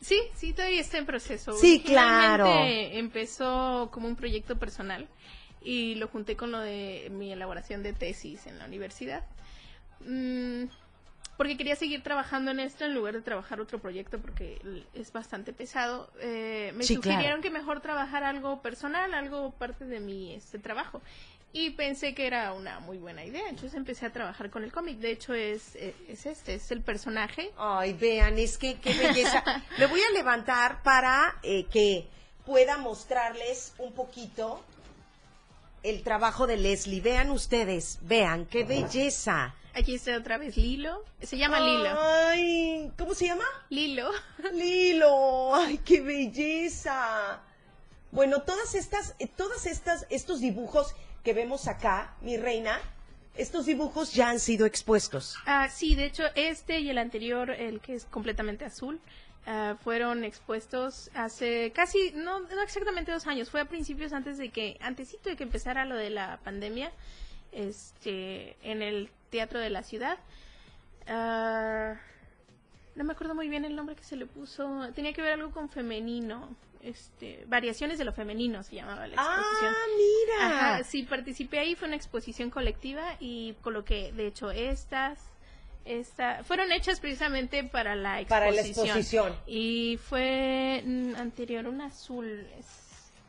[0.00, 1.52] Sí, sí, todavía está en proceso.
[1.54, 2.46] Sí, claro.
[2.48, 5.08] Empezó como un proyecto personal
[5.62, 9.24] y lo junté con lo de mi elaboración de tesis en la universidad.
[10.00, 10.64] Mm,
[11.36, 14.60] porque quería seguir trabajando en esto en lugar de trabajar otro proyecto porque
[14.94, 16.10] es bastante pesado.
[16.20, 17.42] Eh, me Sí, sugirieron claro.
[17.42, 21.00] que mejor trabajar algo personal, algo parte de mi este trabajo.
[21.54, 23.48] Y pensé que era una muy buena idea.
[23.48, 24.98] Entonces empecé a trabajar con el cómic.
[24.98, 27.50] De hecho, es, eh, es este, es el personaje.
[27.58, 29.42] Ay, vean, es que qué belleza.
[29.78, 32.06] Me voy a levantar para eh, que
[32.46, 34.62] pueda mostrarles un poquito
[35.82, 37.00] el trabajo de Leslie.
[37.00, 39.54] Vean ustedes, vean, qué belleza.
[39.74, 41.02] Aquí está otra vez Lilo.
[41.22, 41.98] Se llama Lilo.
[41.98, 43.44] Ay, ¿cómo se llama?
[43.70, 44.10] Lilo.
[44.52, 45.54] Lilo.
[45.54, 47.40] Ay, qué belleza.
[48.10, 52.78] Bueno, todas estas, eh, todas estas, estos dibujos que vemos acá, mi reina,
[53.34, 55.36] Estos dibujos ya han sido expuestos.
[55.46, 59.00] Ah, sí, de hecho, este y el anterior, el que es completamente azul,
[59.46, 64.50] ah, fueron expuestos hace casi, no, no exactamente dos años, fue a principios antes de
[64.50, 66.92] que, antesito de que empezara lo de la pandemia,
[67.52, 70.18] este, en el Teatro de la Ciudad.
[71.08, 71.94] Ah,
[72.94, 75.50] no me acuerdo muy bien el nombre que se le puso, tenía que ver algo
[75.50, 76.54] con femenino.
[76.82, 79.72] Este, variaciones de lo femenino se llamaba la exposición.
[79.72, 80.46] Ah, mira.
[80.46, 85.20] Ajá, sí, participé ahí, fue una exposición colectiva y coloqué, de hecho, estas,
[85.84, 88.40] esta, fueron hechas precisamente para la exposición.
[88.40, 89.36] Para la exposición.
[89.46, 92.81] Y fue mm, anterior, un azul, es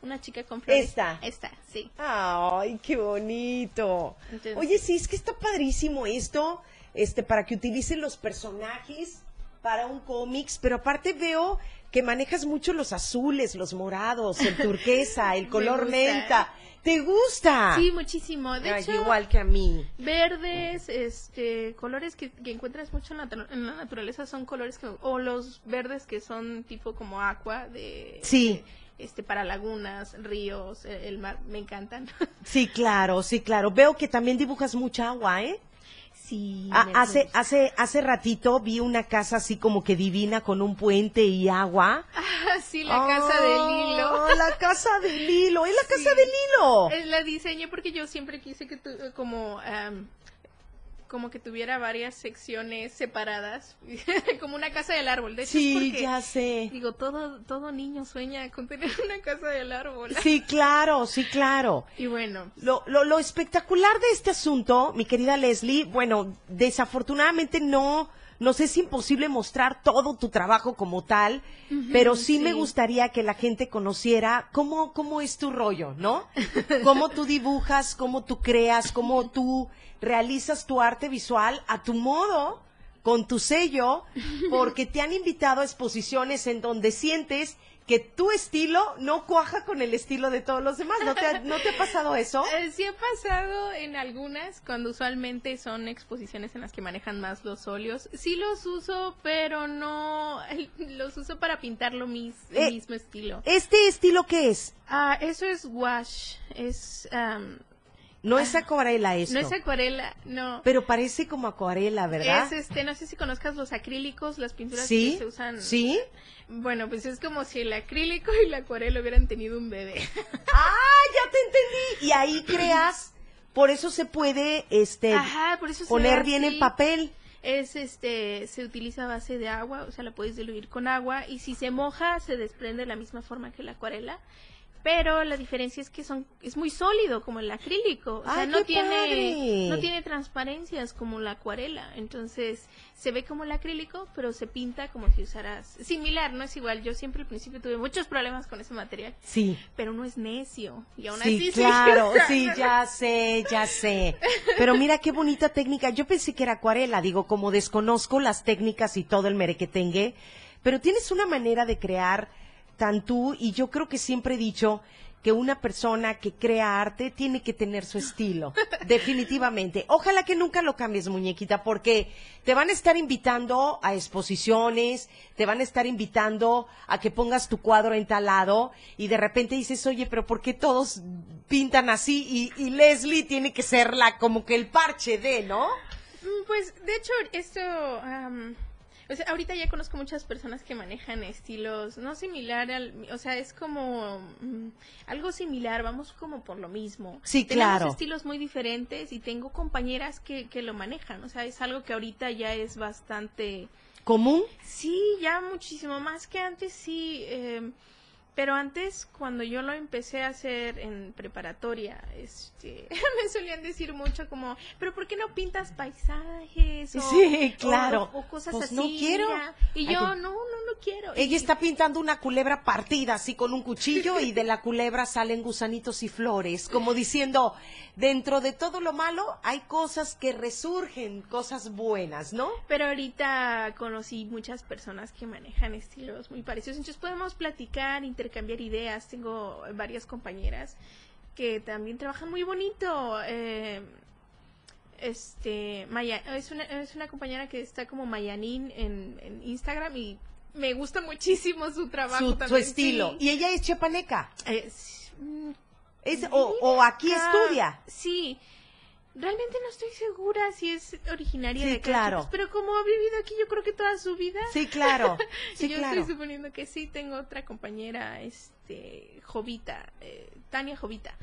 [0.04, 0.84] una chica con flores.
[0.90, 1.18] Esta.
[1.22, 1.90] Esta, sí.
[1.98, 4.16] Ay, qué bonito.
[4.26, 6.62] Entonces- Oye, sí, es que está padrísimo esto,
[6.94, 9.20] este, para que utilicen los personajes
[9.62, 11.58] para un cómics, pero aparte veo
[11.90, 16.52] que manejas mucho los azules, los morados, el turquesa, el color menta.
[16.84, 17.74] ¿Te gusta?
[17.76, 18.60] Sí, muchísimo.
[18.60, 19.84] De Ay, hecho, igual que a mí.
[19.98, 24.78] verdes, este, colores que, que encuentras mucho en la, natu- en la naturaleza son colores
[24.78, 28.62] que, o los verdes que son tipo como agua de, Sí.
[28.98, 32.06] este, para lagunas, ríos, el, el mar, me encantan.
[32.44, 33.70] Sí, claro, sí, claro.
[33.70, 35.58] Veo que también dibujas mucha agua, ¿eh?
[36.28, 36.68] Sí.
[36.72, 41.22] Ah, hace, hace, hace ratito vi una casa así como que divina con un puente
[41.24, 42.04] y agua.
[42.14, 44.24] Ah, sí, la casa del hilo.
[44.24, 47.10] Oh, La casa del hilo, es la casa del hilo.
[47.10, 50.08] La diseñé porque yo siempre quise que tu, como am,
[51.14, 53.76] como que tuviera varias secciones separadas,
[54.40, 55.36] como una casa del árbol.
[55.36, 56.70] De hecho, es Sí, porque, ya sé.
[56.72, 60.12] Digo, todo todo niño sueña con tener una casa del árbol.
[60.20, 61.86] Sí, claro, sí, claro.
[61.98, 68.10] Y bueno, Lo, lo, lo espectacular de este asunto, mi querida Leslie, bueno, desafortunadamente no,
[68.38, 71.42] nos es imposible mostrar todo tu trabajo como tal,
[71.92, 72.56] pero sí, me sí.
[72.56, 76.24] gustaría que la gente conociera cómo, cómo es tu rollo, ¿no?
[76.82, 79.68] Cómo tú dibujas, cómo tú creas, cómo tú
[80.00, 82.60] realizas tu arte visual a tu modo,
[83.02, 84.04] con tu sello,
[84.50, 89.82] porque te han invitado a exposiciones en donde sientes que tu estilo no cuaja con
[89.82, 90.98] el estilo de todos los demás.
[91.04, 92.44] ¿No te ha, ¿no te ha pasado eso?
[92.58, 97.44] eh, sí ha pasado en algunas, cuando usualmente son exposiciones en las que manejan más
[97.44, 98.08] los óleos.
[98.14, 100.40] Sí los uso, pero no
[100.78, 103.42] los uso para pintar lo mis, Eh, mismo estilo.
[103.44, 104.74] ¿Este estilo qué es?
[104.88, 107.58] Ah, eso es wash, es am,
[108.24, 109.34] No es acuarela esto.
[109.34, 110.62] no es acuarela, no.
[110.64, 112.46] Pero parece como acuarela, ¿verdad?
[112.46, 115.60] Es este, no sé si conozcas los acrílicos, las pinturas Sí, que se usan.
[115.62, 116.00] sí.
[116.48, 119.94] Bueno, pues es como si el acrílico y la acuarela hubieran tenido un bebé.
[120.52, 122.06] ¡Ah, ya te entendí!
[122.06, 123.12] Y ahí creas,
[123.52, 127.12] por eso se puede este Ajá, por eso se poner bien en papel.
[127.42, 131.28] Es este, se utiliza a base de agua, o sea, la puedes diluir con agua
[131.28, 134.18] y si se moja se desprende de la misma forma que la acuarela.
[134.84, 138.48] Pero la diferencia es que son es muy sólido como el acrílico, o sea, ¡Ay,
[138.48, 139.68] no tiene padre!
[139.70, 144.88] no tiene transparencias como la acuarela, entonces se ve como el acrílico, pero se pinta
[144.88, 146.82] como si usaras similar, no es igual.
[146.82, 149.58] Yo siempre al principio tuve muchos problemas con ese material, Sí.
[149.74, 154.16] pero no es necio y aún Sí, así claro, sí, ya sé, ya sé.
[154.58, 155.88] Pero mira qué bonita técnica.
[155.90, 160.14] Yo pensé que era acuarela, digo, como desconozco las técnicas y todo el merequetengue,
[160.62, 162.28] pero tienes una manera de crear
[162.76, 164.82] tan tú y yo creo que siempre he dicho
[165.24, 168.52] que una persona que crea arte tiene que tener su estilo,
[168.86, 169.86] definitivamente.
[169.88, 172.12] Ojalá que nunca lo cambies, muñequita, porque
[172.44, 177.48] te van a estar invitando a exposiciones, te van a estar invitando a que pongas
[177.48, 181.00] tu cuadro en tal lado y de repente dices, oye, pero ¿por qué todos
[181.48, 185.68] pintan así y, y Leslie tiene que ser la como que el parche de, ¿no?
[186.20, 187.60] Mm, Pues, de hecho, esto...
[189.08, 193.06] o sea, ahorita ya conozco muchas personas que manejan estilos no similar al...
[193.12, 194.68] O sea, es como mm,
[195.06, 197.20] algo similar, vamos como por lo mismo.
[197.24, 197.90] Sí, Tenemos claro.
[197.90, 201.22] estilos muy diferentes y tengo compañeras que, que lo manejan.
[201.24, 203.68] O sea, es algo que ahorita ya es bastante...
[204.04, 204.42] ¿Común?
[204.62, 207.24] Sí, ya muchísimo más que antes, sí.
[207.26, 207.70] eh,
[208.34, 214.28] pero antes, cuando yo lo empecé a hacer en preparatoria, este, me solían decir mucho
[214.28, 216.96] como, pero ¿por qué no pintas paisajes?
[216.96, 218.10] O, Sí, claro.
[218.12, 218.74] O, o cosas Pues así.
[218.74, 219.28] no quiero.
[219.74, 221.12] Y yo, pues- no, no, no quiero.
[221.14, 225.06] Ella Y- está pintando una culebra partida así con un cuchillo y de la culebra
[225.06, 227.54] salen gusanitos y flores, como diciendo,
[227.96, 232.50] dentro de todo lo malo hay cosas que resurgen, cosas buenas, ¿no?
[232.68, 236.76] Pero ahorita conocí muchas personas que manejan estilos muy parecidos.
[236.78, 239.06] Entonces podemos platicar, intercambiar ideas.
[239.08, 240.76] Tengo varias compañeras
[241.36, 243.20] que también trabajan muy bonito.
[243.26, 243.80] eh,
[245.00, 250.18] este, Maya, es una, es una compañera que está como Mayanin en, en Instagram y
[250.54, 252.62] me gusta muchísimo su trabajo Su, su también.
[252.62, 253.10] estilo.
[253.18, 253.26] sí.
[253.26, 254.30] Y ella es chapaneca.
[254.46, 255.50] Es- mm,
[256.04, 257.80] Es, o, o aquí estudia.
[257.86, 258.38] Sí.
[259.16, 262.26] Realmente no estoy segura si es originaria Sí, de claro.
[262.32, 264.40] pero como ha vivido aquí yo creo que toda su vida.
[264.52, 265.16] Sí, claro.
[265.54, 266.00] Sí, yo claro.
[266.00, 271.14] estoy suponiendo que sí tengo otra compañera, este, Jovita, eh, Tania Jovita.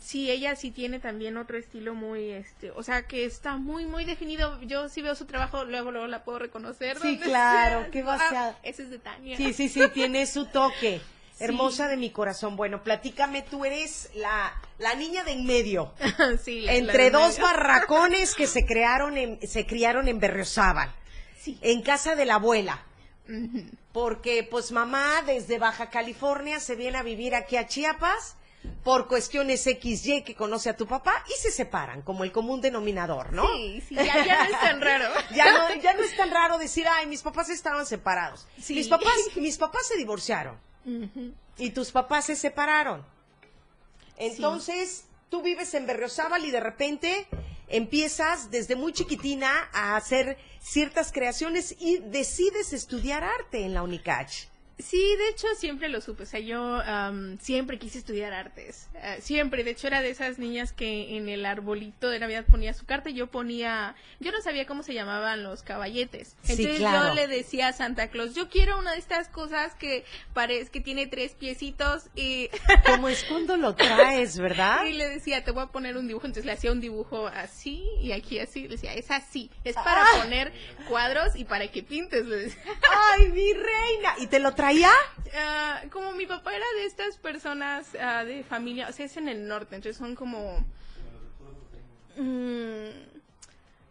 [0.00, 4.04] Sí, ella sí tiene también otro estilo muy, este, o sea, que está muy, muy
[4.04, 4.60] definido.
[4.62, 6.98] Yo sí veo su trabajo, luego, luego la puedo reconocer.
[6.98, 7.90] Sí, claro, sea.
[7.92, 9.36] qué Digo, ah, ese es de Tania.
[9.36, 11.00] Sí, sí, sí, tiene su toque.
[11.38, 11.44] Sí.
[11.44, 12.56] Hermosa de mi corazón.
[12.56, 15.94] Bueno, platícame, tú eres la, la niña de en medio.
[16.44, 17.44] Sí, entre dos medio.
[17.44, 20.92] barracones que se crearon en, se criaron en Berriozábal,
[21.40, 21.58] Sí.
[21.62, 22.84] en casa de la abuela.
[23.92, 28.36] Porque pues mamá desde Baja California se viene a vivir aquí a Chiapas
[28.84, 33.32] por cuestiones XY que conoce a tu papá y se separan, como el común denominador,
[33.32, 33.46] ¿no?
[33.54, 35.04] Sí, sí, ya, ya no es tan raro.
[35.34, 38.46] Ya no, ya no es tan raro decir, ay, mis papás estaban separados.
[38.60, 38.74] Sí.
[38.74, 40.58] Mis papás, mis papás se divorciaron
[41.56, 43.04] Y tus papás se separaron.
[44.16, 47.26] Entonces, tú vives en Berriozábal y de repente
[47.68, 54.46] empiezas desde muy chiquitina a hacer ciertas creaciones y decides estudiar arte en la Unicach.
[54.78, 59.16] Sí, de hecho siempre lo supe, o sea, yo am, siempre quise estudiar artes, eh,
[59.20, 62.86] siempre, de hecho era de esas niñas que en el arbolito de Navidad ponía su
[62.86, 67.08] carta y yo ponía, yo no sabía cómo se llamaban los caballetes, Sí, entonces claro.
[67.08, 70.80] yo le decía a Santa Claus, yo quiero una de estas cosas que parece que
[70.80, 72.48] tiene tres piecitos y,
[72.86, 74.84] Como es cuando lo traes, ¿verdad?
[74.86, 77.84] y le decía, te voy a poner un dibujo, entonces le hacía un dibujo así
[78.00, 80.20] y aquí así, le decía, es así, es para Ah.
[80.22, 80.52] poner
[80.88, 82.62] cuadros y para que pintes, le decía.
[83.16, 84.14] ¡Ay, mi reina!
[84.20, 84.90] ¿Y te lo traía?
[85.36, 89.28] Ah, como mi papá era de estas personas ah, de familia, o sea, es en
[89.28, 90.64] el norte, entonces son como...
[92.16, 92.88] mm,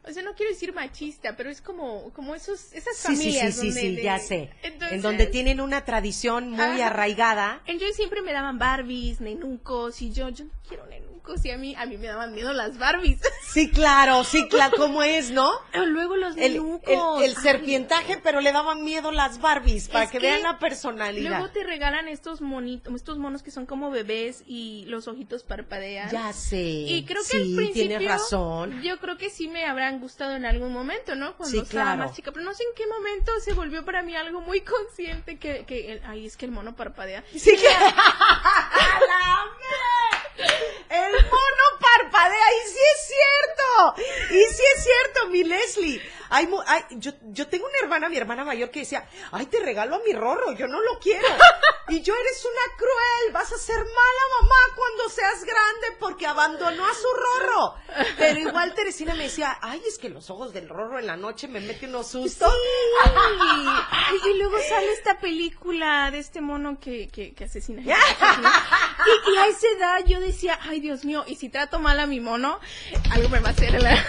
[0.08, 3.30] o sea, no quiero decir machista, pero es como, como esos, esas Sí, sí, sí,
[3.30, 4.50] familias sí, donde sí, de- ya sé.
[4.64, 6.88] Entonces, En donde tienen una tradición muy Ajá.
[6.88, 7.62] arraigada.
[7.66, 11.07] Entonces siempre me daban Barbies, nenucos, y yo, yo no quiero nenucos,
[11.44, 13.20] y a mí, a mí me daban miedo las Barbies.
[13.48, 15.50] Sí, claro, sí, claro, ¿cómo es, no?
[15.74, 16.62] Luego los El, el,
[17.24, 17.36] ay.
[17.42, 21.30] serpientaje, pero le daban miedo las Barbies para que, que vean la personalidad.
[21.32, 26.12] Luego te regalan estos monitos, estos monos que son como bebés y los ojitos parpadean.
[26.12, 26.58] Ya sé.
[26.62, 28.82] Y creo que sí, al principio tienes razón.
[28.84, 31.36] yo creo que sí me habrán gustado en algún momento, ¿no?
[31.38, 31.98] Cuando Sí, estaba claro.
[32.10, 35.40] más chica, pero no sé en qué momento se volvió para mí algo muy consciente
[35.40, 37.24] que, que el- ay, es que el mono parpadea.
[37.34, 37.68] Sí que...
[39.08, 40.48] ¡La me-
[40.90, 44.04] El mono parpadea y sí es cierto.
[44.30, 46.02] Y sí es cierto, mi Leslie.
[46.30, 49.96] Hay, hay- yo, yo tengo una hermana, mi hermana mayor, que decía, ay, te regalo
[49.96, 51.28] a mi rorro, yo no lo quiero.
[51.90, 56.86] Y yo eres una cruel, vas a ser mala mamá cuando seas grande porque abandonó
[56.86, 57.76] a su rorro.
[58.18, 61.48] Pero igual Teresina me decía, ay, es que los ojos del rorro en la noche
[61.48, 62.52] me meten unos sustos.
[63.06, 67.82] Ay, y luego sale esta película de este mono que, que, que asesina.
[67.82, 67.96] gente.
[69.28, 72.06] y, y a esa edad yo decía, ay Dios mío, y si trato mal a
[72.06, 72.60] mi mono,
[73.12, 74.06] algo me va a hacer la...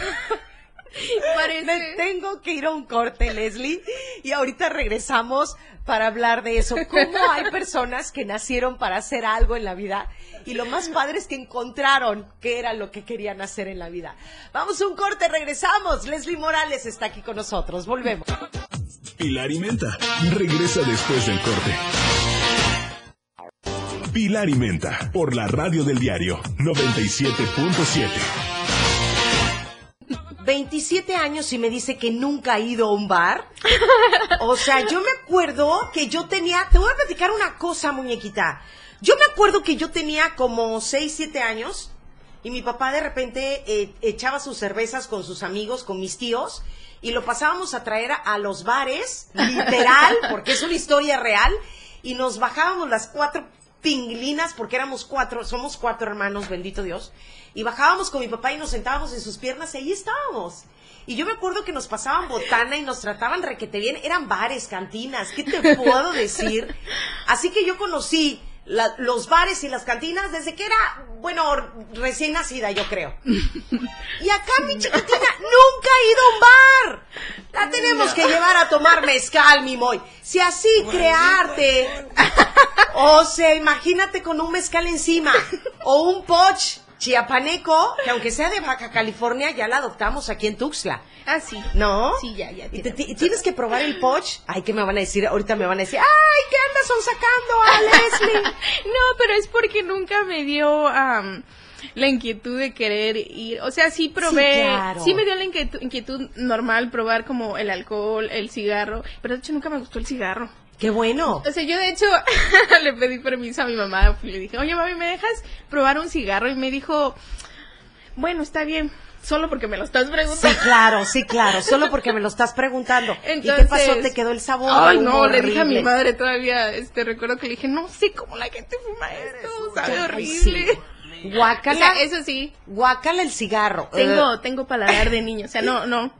[1.34, 1.64] Parece...
[1.64, 3.82] Me tengo que ir a un corte, Leslie,
[4.22, 6.76] y ahorita regresamos para hablar de eso.
[6.88, 10.08] ¿Cómo hay personas que nacieron para hacer algo en la vida?
[10.44, 13.88] Y lo más padre es que encontraron qué era lo que querían hacer en la
[13.88, 14.14] vida.
[14.52, 16.06] Vamos a un corte, regresamos.
[16.06, 17.86] Leslie Morales está aquí con nosotros.
[17.86, 18.26] Volvemos.
[19.16, 19.96] Pilar y Menta.
[20.30, 21.74] Regresa después del corte.
[24.12, 25.10] Pilar y Menta.
[25.12, 28.57] Por la radio del diario 97.7.
[30.48, 33.46] 27 años y me dice que nunca ha ido a un bar.
[34.40, 38.62] O sea, yo me acuerdo que yo tenía, te voy a platicar una cosa, muñequita.
[39.02, 41.90] Yo me acuerdo que yo tenía como 6, 7 años
[42.42, 46.62] y mi papá de repente eh, echaba sus cervezas con sus amigos, con mis tíos,
[47.02, 51.52] y lo pasábamos a traer a, a los bares, literal, porque es una historia real,
[52.02, 53.46] y nos bajábamos las cuatro
[53.82, 57.12] pinglinas, porque éramos cuatro, somos cuatro hermanos, bendito Dios,
[57.58, 60.62] y bajábamos con mi papá y nos sentábamos en sus piernas y ahí estábamos.
[61.06, 64.68] Y yo me acuerdo que nos pasaban botana y nos trataban requete bien, eran bares,
[64.68, 66.72] cantinas, ¿qué te puedo decir?
[67.26, 70.76] Así que yo conocí la- los bares y las cantinas desde que era,
[71.20, 71.42] bueno,
[71.94, 73.12] recién nacida, yo creo.
[73.24, 77.06] Y acá mi chiquitina nunca ha ido a un bar.
[77.54, 80.00] La tenemos que llevar a tomar mezcal, mi moy.
[80.22, 82.06] Si así crearte.
[83.00, 85.32] O sea, imagínate con un mezcal encima.
[85.84, 90.56] O un poch chiapaneco, que aunque sea de Baja California, ya la adoptamos aquí en
[90.56, 91.00] Tuxtla.
[91.26, 91.62] Ah, sí.
[91.74, 92.12] ¿No?
[92.20, 92.66] Sí, ya, ya.
[92.66, 94.38] Y te- tiene- ti- tienes que probar el poch.
[94.46, 95.26] Ay, ¿qué me van a decir?
[95.26, 97.80] Ahorita me van a decir, ay, ¿qué andas son sacando a
[98.32, 98.42] Leslie?
[98.86, 101.42] No, pero es porque nunca me dio am,
[101.94, 103.60] la inquietud de querer ir.
[103.62, 105.16] O sea, sí probé, Sí, sí, claro.
[105.16, 109.52] me dio la inquietud, inquietud normal probar como el alcohol, el cigarro, pero de hecho
[109.52, 110.48] nunca me gustó el cigarro.
[110.78, 111.42] Qué bueno.
[111.46, 112.06] O sea, yo de hecho
[112.82, 116.08] le pedí permiso a mi mamá y le dije, oye mami, ¿me dejas probar un
[116.08, 116.48] cigarro?
[116.48, 117.14] Y me dijo,
[118.16, 118.90] Bueno, está bien.
[119.20, 120.58] Solo porque me lo estás Sí, preguntando.
[120.62, 121.60] claro, sí, claro.
[121.60, 123.12] Solo porque me lo estás preguntando.
[123.12, 123.96] ¿Y qué Entonces- pasó?
[123.96, 124.70] ¿Te quedó el sabor?
[124.72, 128.12] Ay, no, le dije a mi madre todavía, este, recuerdo que le dije, no sé
[128.12, 130.66] cómo la gente fuma esto, sabe Ay, horrible.
[130.72, 130.78] sí.
[131.26, 133.88] O Guácala, sea, eso sí, guácala el cigarro.
[133.92, 136.12] tengo, Eh, tengo paladar de niño, o sea, no, no.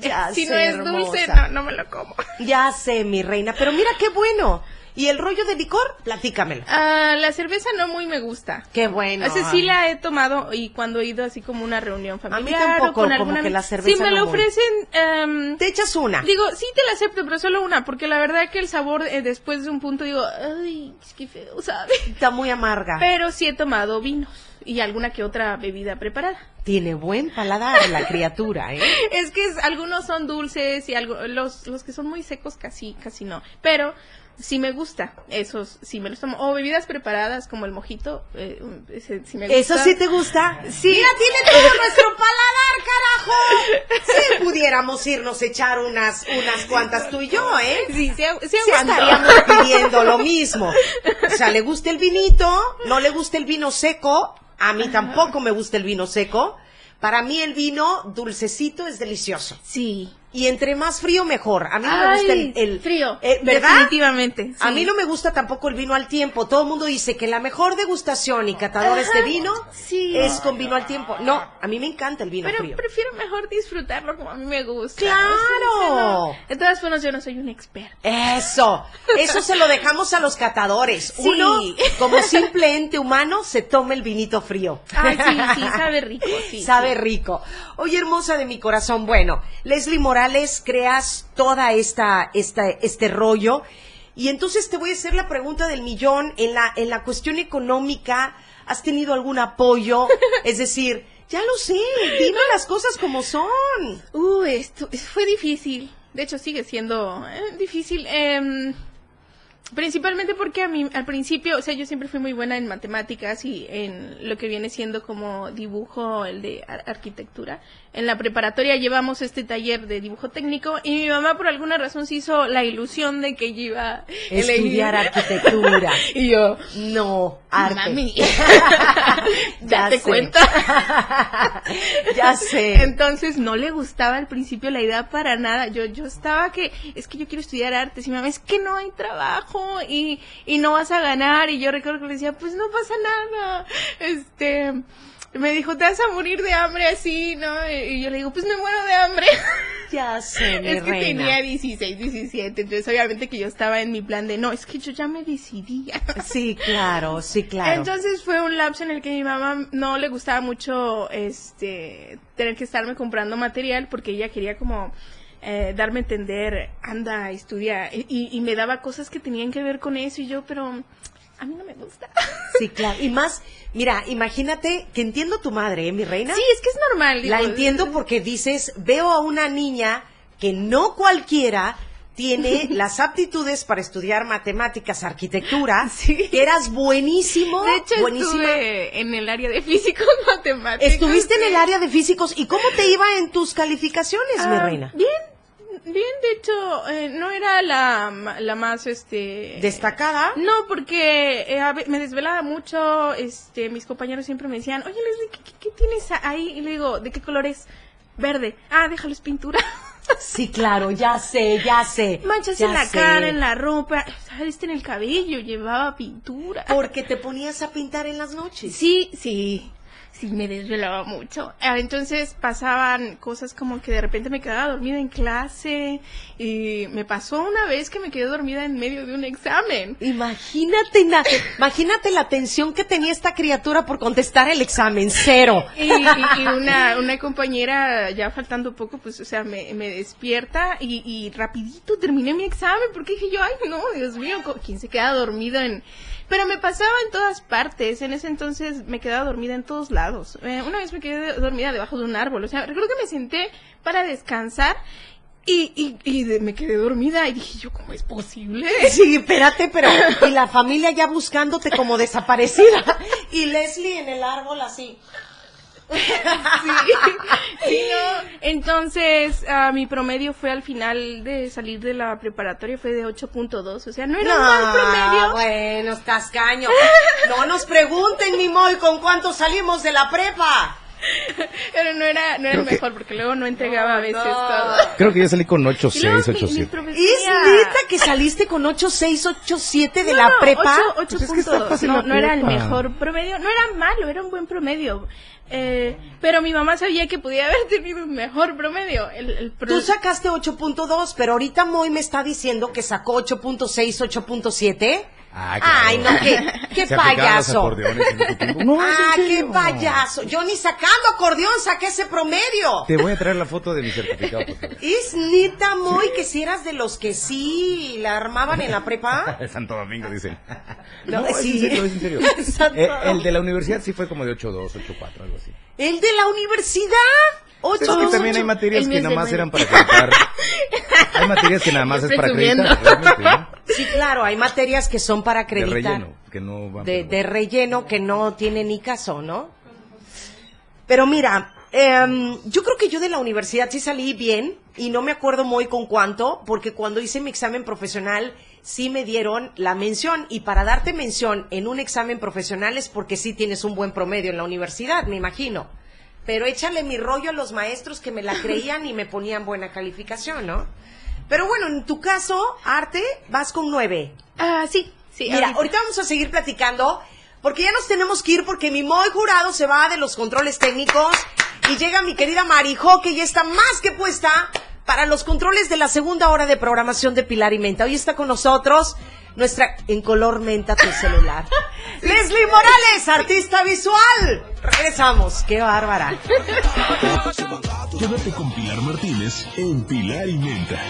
[0.00, 2.14] Ya si no sé, es dulce, no, no me lo como.
[2.40, 4.62] ya sé, mi reina, pero mira qué bueno.
[4.96, 5.96] ¿Y el rollo de licor?
[6.04, 6.62] Platícamelo.
[6.68, 8.62] Ah, la cerveza no muy me gusta.
[8.72, 9.26] Qué bueno.
[9.26, 12.78] O sea, sí la he tomado y cuando he ido así como una reunión familiar
[12.78, 14.28] tampoco, o con como alguna que la cerveza Si me no muy.
[14.28, 16.22] ofrecen, em, Te echas una.
[16.22, 19.20] digo, sí te la acepto, pero solo una, porque la verdad que el sabor eh,
[19.20, 21.92] después de un punto digo, ay, es que feo, ¿sabe?
[22.06, 22.98] Está muy amarga.
[23.00, 24.30] Pero sí he tomado vinos
[24.64, 26.38] y alguna que otra bebida preparada.
[26.64, 28.80] Tiene buen paladar la criatura, ¿eh?
[29.12, 32.94] Es que es- algunos son dulces y algo, los, los que son muy secos casi,
[33.02, 33.42] casi no.
[33.60, 33.92] Pero
[34.38, 36.36] sí me gusta, esos sí me los tomo.
[36.38, 38.60] O bebidas preparadas como el mojito, eh,
[38.92, 39.58] ese sí me gusta.
[39.74, 40.60] ¿Eso sí te gusta?
[40.70, 40.88] Sí.
[40.88, 44.02] Mira, tiene todo nuestro paladar, carajo.
[44.38, 47.84] Si pudiéramos irnos a echar unas, unas cuantas tú y yo, ¿eh?
[47.88, 48.92] Sí, sí, sí Sí aguanto.
[48.92, 50.70] estaríamos pidiendo lo mismo.
[51.26, 55.40] O sea, le gusta el vinito, no le gusta el vino seco, a mí tampoco
[55.40, 56.56] me gusta el vino seco.
[57.00, 59.58] Para mí el vino dulcecito es delicioso.
[59.62, 60.10] Sí.
[60.34, 61.68] Y entre más frío, mejor.
[61.70, 63.18] A mí no me gusta el, el- frío.
[63.22, 63.68] eh, ¿Verdad?
[63.70, 64.52] Definitivamente.
[64.58, 66.46] A mí no me gusta tampoco el vino al tiempo.
[66.48, 70.18] Todo el mundo dice que la mejor degustación y catadores de vino sí.
[70.18, 71.16] es con vino al tiempo.
[71.20, 72.76] No, a mí me encanta el vino Pero frío.
[72.76, 75.00] prefiero mejor disfrutarlo como a mí me gusta.
[75.00, 76.34] ¡Claro!
[76.48, 77.96] De todas formas, yo no soy un experto.
[78.02, 78.84] Eso,
[79.18, 81.14] eso se lo dejamos a los catadores.
[81.16, 81.28] Sí.
[81.28, 81.60] Uno,
[81.98, 84.80] como simple ente humano, se toma el vinito frío.
[84.96, 86.62] Ay, sí, sí, sabe rico, sí.
[86.64, 87.40] Sabe rico.
[87.76, 90.23] Oye, hermosa de mi corazón, bueno, Leslie Morales,
[90.64, 93.62] creas toda esta, esta, este rollo.
[94.16, 96.32] Y entonces te voy a hacer la pregunta del millón.
[96.36, 100.06] En la, en la cuestión económica, ¿has tenido algún apoyo?
[100.44, 101.74] Es decir, ya lo sé,
[102.20, 103.42] dime las cosas como son.
[104.12, 105.90] Uh, esto fue difícil.
[106.12, 108.06] De hecho, sigue siendo eh, difícil.
[108.08, 108.72] em,
[109.74, 113.44] principalmente porque a mí, al principio, o sea, yo siempre fui muy buena en matemáticas
[113.44, 117.60] y en lo que viene siendo como dibujo, el de ar- arquitectura.
[117.94, 122.06] En la preparatoria llevamos este taller de dibujo técnico y mi mamá por alguna razón
[122.08, 125.92] se hizo la ilusión de que yo iba a elegir- Estudiar arquitectura.
[126.14, 127.74] y yo, No, arte.
[127.76, 128.12] mami,
[129.62, 130.40] Ya date cuenta.
[132.16, 132.82] ya sé.
[132.82, 135.68] Entonces no le gustaba al principio la idea para nada.
[135.68, 138.58] Yo, yo estaba que, es que yo quiero estudiar artes y mi mamá, es que
[138.58, 141.48] no hay trabajo y, y no vas a ganar.
[141.50, 143.66] Y yo recuerdo que le decía, pues no pasa nada.
[144.00, 144.72] Este,
[145.34, 147.52] me dijo, te vas a morir de hambre así, ¿no?
[147.70, 149.26] Y yo le digo, pues me muero de hambre.
[149.92, 151.20] Ya sé, mi es que reina.
[151.24, 152.62] tenía 16, 17.
[152.62, 155.22] Entonces obviamente que yo estaba en mi plan de, no, es que yo ya me
[155.22, 155.88] decidí.
[156.24, 157.74] Sí, claro, sí, claro.
[157.80, 162.56] Entonces fue un lapso en el que mi mamá no le gustaba mucho este tener
[162.56, 164.92] que estarme comprando material porque ella quería como
[165.42, 169.78] eh, darme a entender, anda, estudia, y, y me daba cosas que tenían que ver
[169.78, 170.82] con eso y yo, pero
[171.38, 172.08] a mí no me gusta.
[172.58, 172.96] Sí, claro.
[173.02, 176.32] Y más, mira, imagínate que entiendo tu madre, ¿eh, mi reina?
[176.36, 177.28] Sí, es que es normal.
[177.28, 180.04] La entiendo porque dices, veo a una niña
[180.38, 181.76] que no cualquiera
[182.14, 186.28] tiene las aptitudes para estudiar matemáticas, arquitectura, Sí.
[186.28, 188.44] que eras buenísimo, De hecho, buenísima.
[188.44, 190.92] estuve en el área de físicos matemáticos.
[190.94, 194.62] Estuviste en el área de físicos y cómo te iba en tus calificaciones, mi Ah,
[194.64, 194.92] reina.
[194.94, 195.08] Bien,
[195.84, 199.58] bien, de hecho, eh, no era la, la más, este...
[199.60, 200.32] Destacada.
[200.36, 205.30] No, porque eh, a me desvelaba mucho, este, mis compañeros siempre me decían, oye Leslie,
[205.32, 206.50] ¿qué, qué- qué tienes ahí?
[206.58, 207.66] Y le digo, ¿de qué color es?
[208.16, 208.54] Verde.
[208.70, 209.58] Ah, déjalo, es pintura.
[210.20, 212.20] Sí, claro, ya sé, ya sé.
[212.26, 212.90] Manchas ya en la sé.
[212.98, 214.62] cara, en la ropa, ¿sabes?
[214.62, 216.62] En el cabello, llevaba pintura.
[216.68, 218.76] Porque te ponías a pintar en las noches.
[218.76, 219.70] Sí, sí,
[220.16, 221.52] sí, me desvelaba mucho.
[221.60, 226.00] Ah, Entonces pasaban cosas como que de repente me quedaba dormida en clase
[226.38, 229.96] y me pasó una vez que me quedé dormida en medio de un examen.
[230.00, 231.24] Imagínate, na-
[231.58, 235.64] imagínate la tensión que tenía esta criatura por contestar el examen, cero.
[235.76, 240.76] Y, y- y una, una compañera, ya faltando poco, pues, o sea, me, me despierta
[240.80, 244.88] y, y rapidito terminé mi examen porque dije yo, ay, no, Dios mío, ¿quién se
[244.88, 245.82] queda dormido en...?
[246.28, 250.38] Pero me pasaba en todas partes, en ese entonces me quedaba dormida en todos lados.
[250.42, 253.08] Eh, una vez me quedé dormida debajo de un árbol, o sea, recuerdo que me
[253.08, 253.50] senté
[253.82, 254.76] para descansar
[255.46, 258.66] y, y, y de- me quedé dormida y dije yo, ¿cómo es posible?
[258.90, 259.90] Sí, espérate, pero
[260.26, 262.82] y la familia ya buscándote como desaparecida
[263.30, 264.98] y Leslie en el árbol así.
[267.66, 268.28] Sí, no.
[268.42, 273.86] Entonces, ah, mi promedio fue al final de salir de la preparatoria fue de 8.2,
[273.86, 275.30] o sea, no era un mal promedio.
[275.32, 276.68] bueno, estás caño.
[277.28, 280.76] No nos pregunten, mi Moy, con cuánto salimos de la prepa.
[281.74, 284.14] Pero no era, no era el Creo que- mejor, porque luego no entregaba a veces
[284.16, 284.22] no.
[284.24, 284.76] todo.
[284.96, 286.70] Creo que yo salí con Y 8, luego 6, mi- 8, mis 7.
[286.76, 290.62] profes- ¿Es neta que saliste con 8, 6, 8, 7 de la No, prepa?
[290.96, 292.62] ocho- ocho Pues es que no, la no era el prepa.
[292.64, 295.06] mejor promedio, no era malo, era un buen promedio.
[295.50, 299.10] Eh, pero mi mamá sabía que podía haber tenido un mejor promedio.
[299.10, 304.00] El, el pro- Tú sacaste 8.2, pero ahorita Moy me está diciendo que sacó 8.6,
[304.24, 305.04] 8.7.
[305.36, 305.78] Ah, claro.
[305.84, 307.70] Ay, no, qué, qué Se payaso.
[308.64, 310.22] No, Ah, qué payaso.
[310.22, 312.84] Yo ni sacando acordeón saqué ese promedio.
[312.86, 314.44] Te voy a traer la foto de mi certificado.
[314.80, 319.38] Es neta, Moy, que si eras de los que sí la armaban en la prepa.
[319.52, 320.38] Santo Domingo, dicen.
[321.06, 321.66] No, No, es sí.
[321.66, 322.20] en serio, es en serio.
[322.76, 325.50] Eh, el de la universidad sí fue como de 8.2, 8.4, algo así.
[325.78, 326.88] El de la universidad.
[327.62, 330.10] 8, es que también hay materias que nada de más eran para acreditar.
[331.14, 333.48] Hay materias que nada más es para acreditar.
[333.66, 335.72] Sí, claro, hay materias que son para De acreditar.
[336.00, 336.84] relleno, que no van.
[336.84, 339.48] de, de relleno que no tiene ni caso, ¿no?
[340.86, 345.00] Pero mira, em, yo creo que yo de la universidad sí salí bien y no
[345.02, 348.34] me acuerdo muy con cuánto, porque cuando hice mi examen profesional
[348.64, 353.18] sí me dieron la mención y para darte mención en un examen profesional es porque
[353.18, 355.66] sí tienes un buen promedio en la universidad, me imagino.
[356.24, 359.70] Pero échale mi rollo a los maestros que me la creían y me ponían buena
[359.70, 360.66] calificación, ¿no?
[361.28, 364.14] Pero bueno, en tu caso, Arte, vas con nueve.
[364.38, 365.28] Ah, sí, sí.
[365.30, 365.76] Mira, ahorita.
[365.82, 367.02] vamos a seguir platicando
[367.42, 370.58] porque ya nos tenemos que ir porque mi Moy jurado se va de los controles
[370.58, 371.14] técnicos
[371.70, 374.50] y llega mi querida Marijo que ya está más que puesta
[374.86, 377.84] para los controles de la segunda hora de programación de Pilar y Menta.
[377.84, 378.96] Hoy está con nosotros
[379.36, 381.44] nuestra en color menta tu celular.
[382.02, 384.44] Leslie Morales, artista visual.
[384.62, 385.42] Regresamos.
[385.44, 386.18] Qué bárbara.
[387.98, 390.80] Quédate con Pilar Martínez en Pilar y Menta.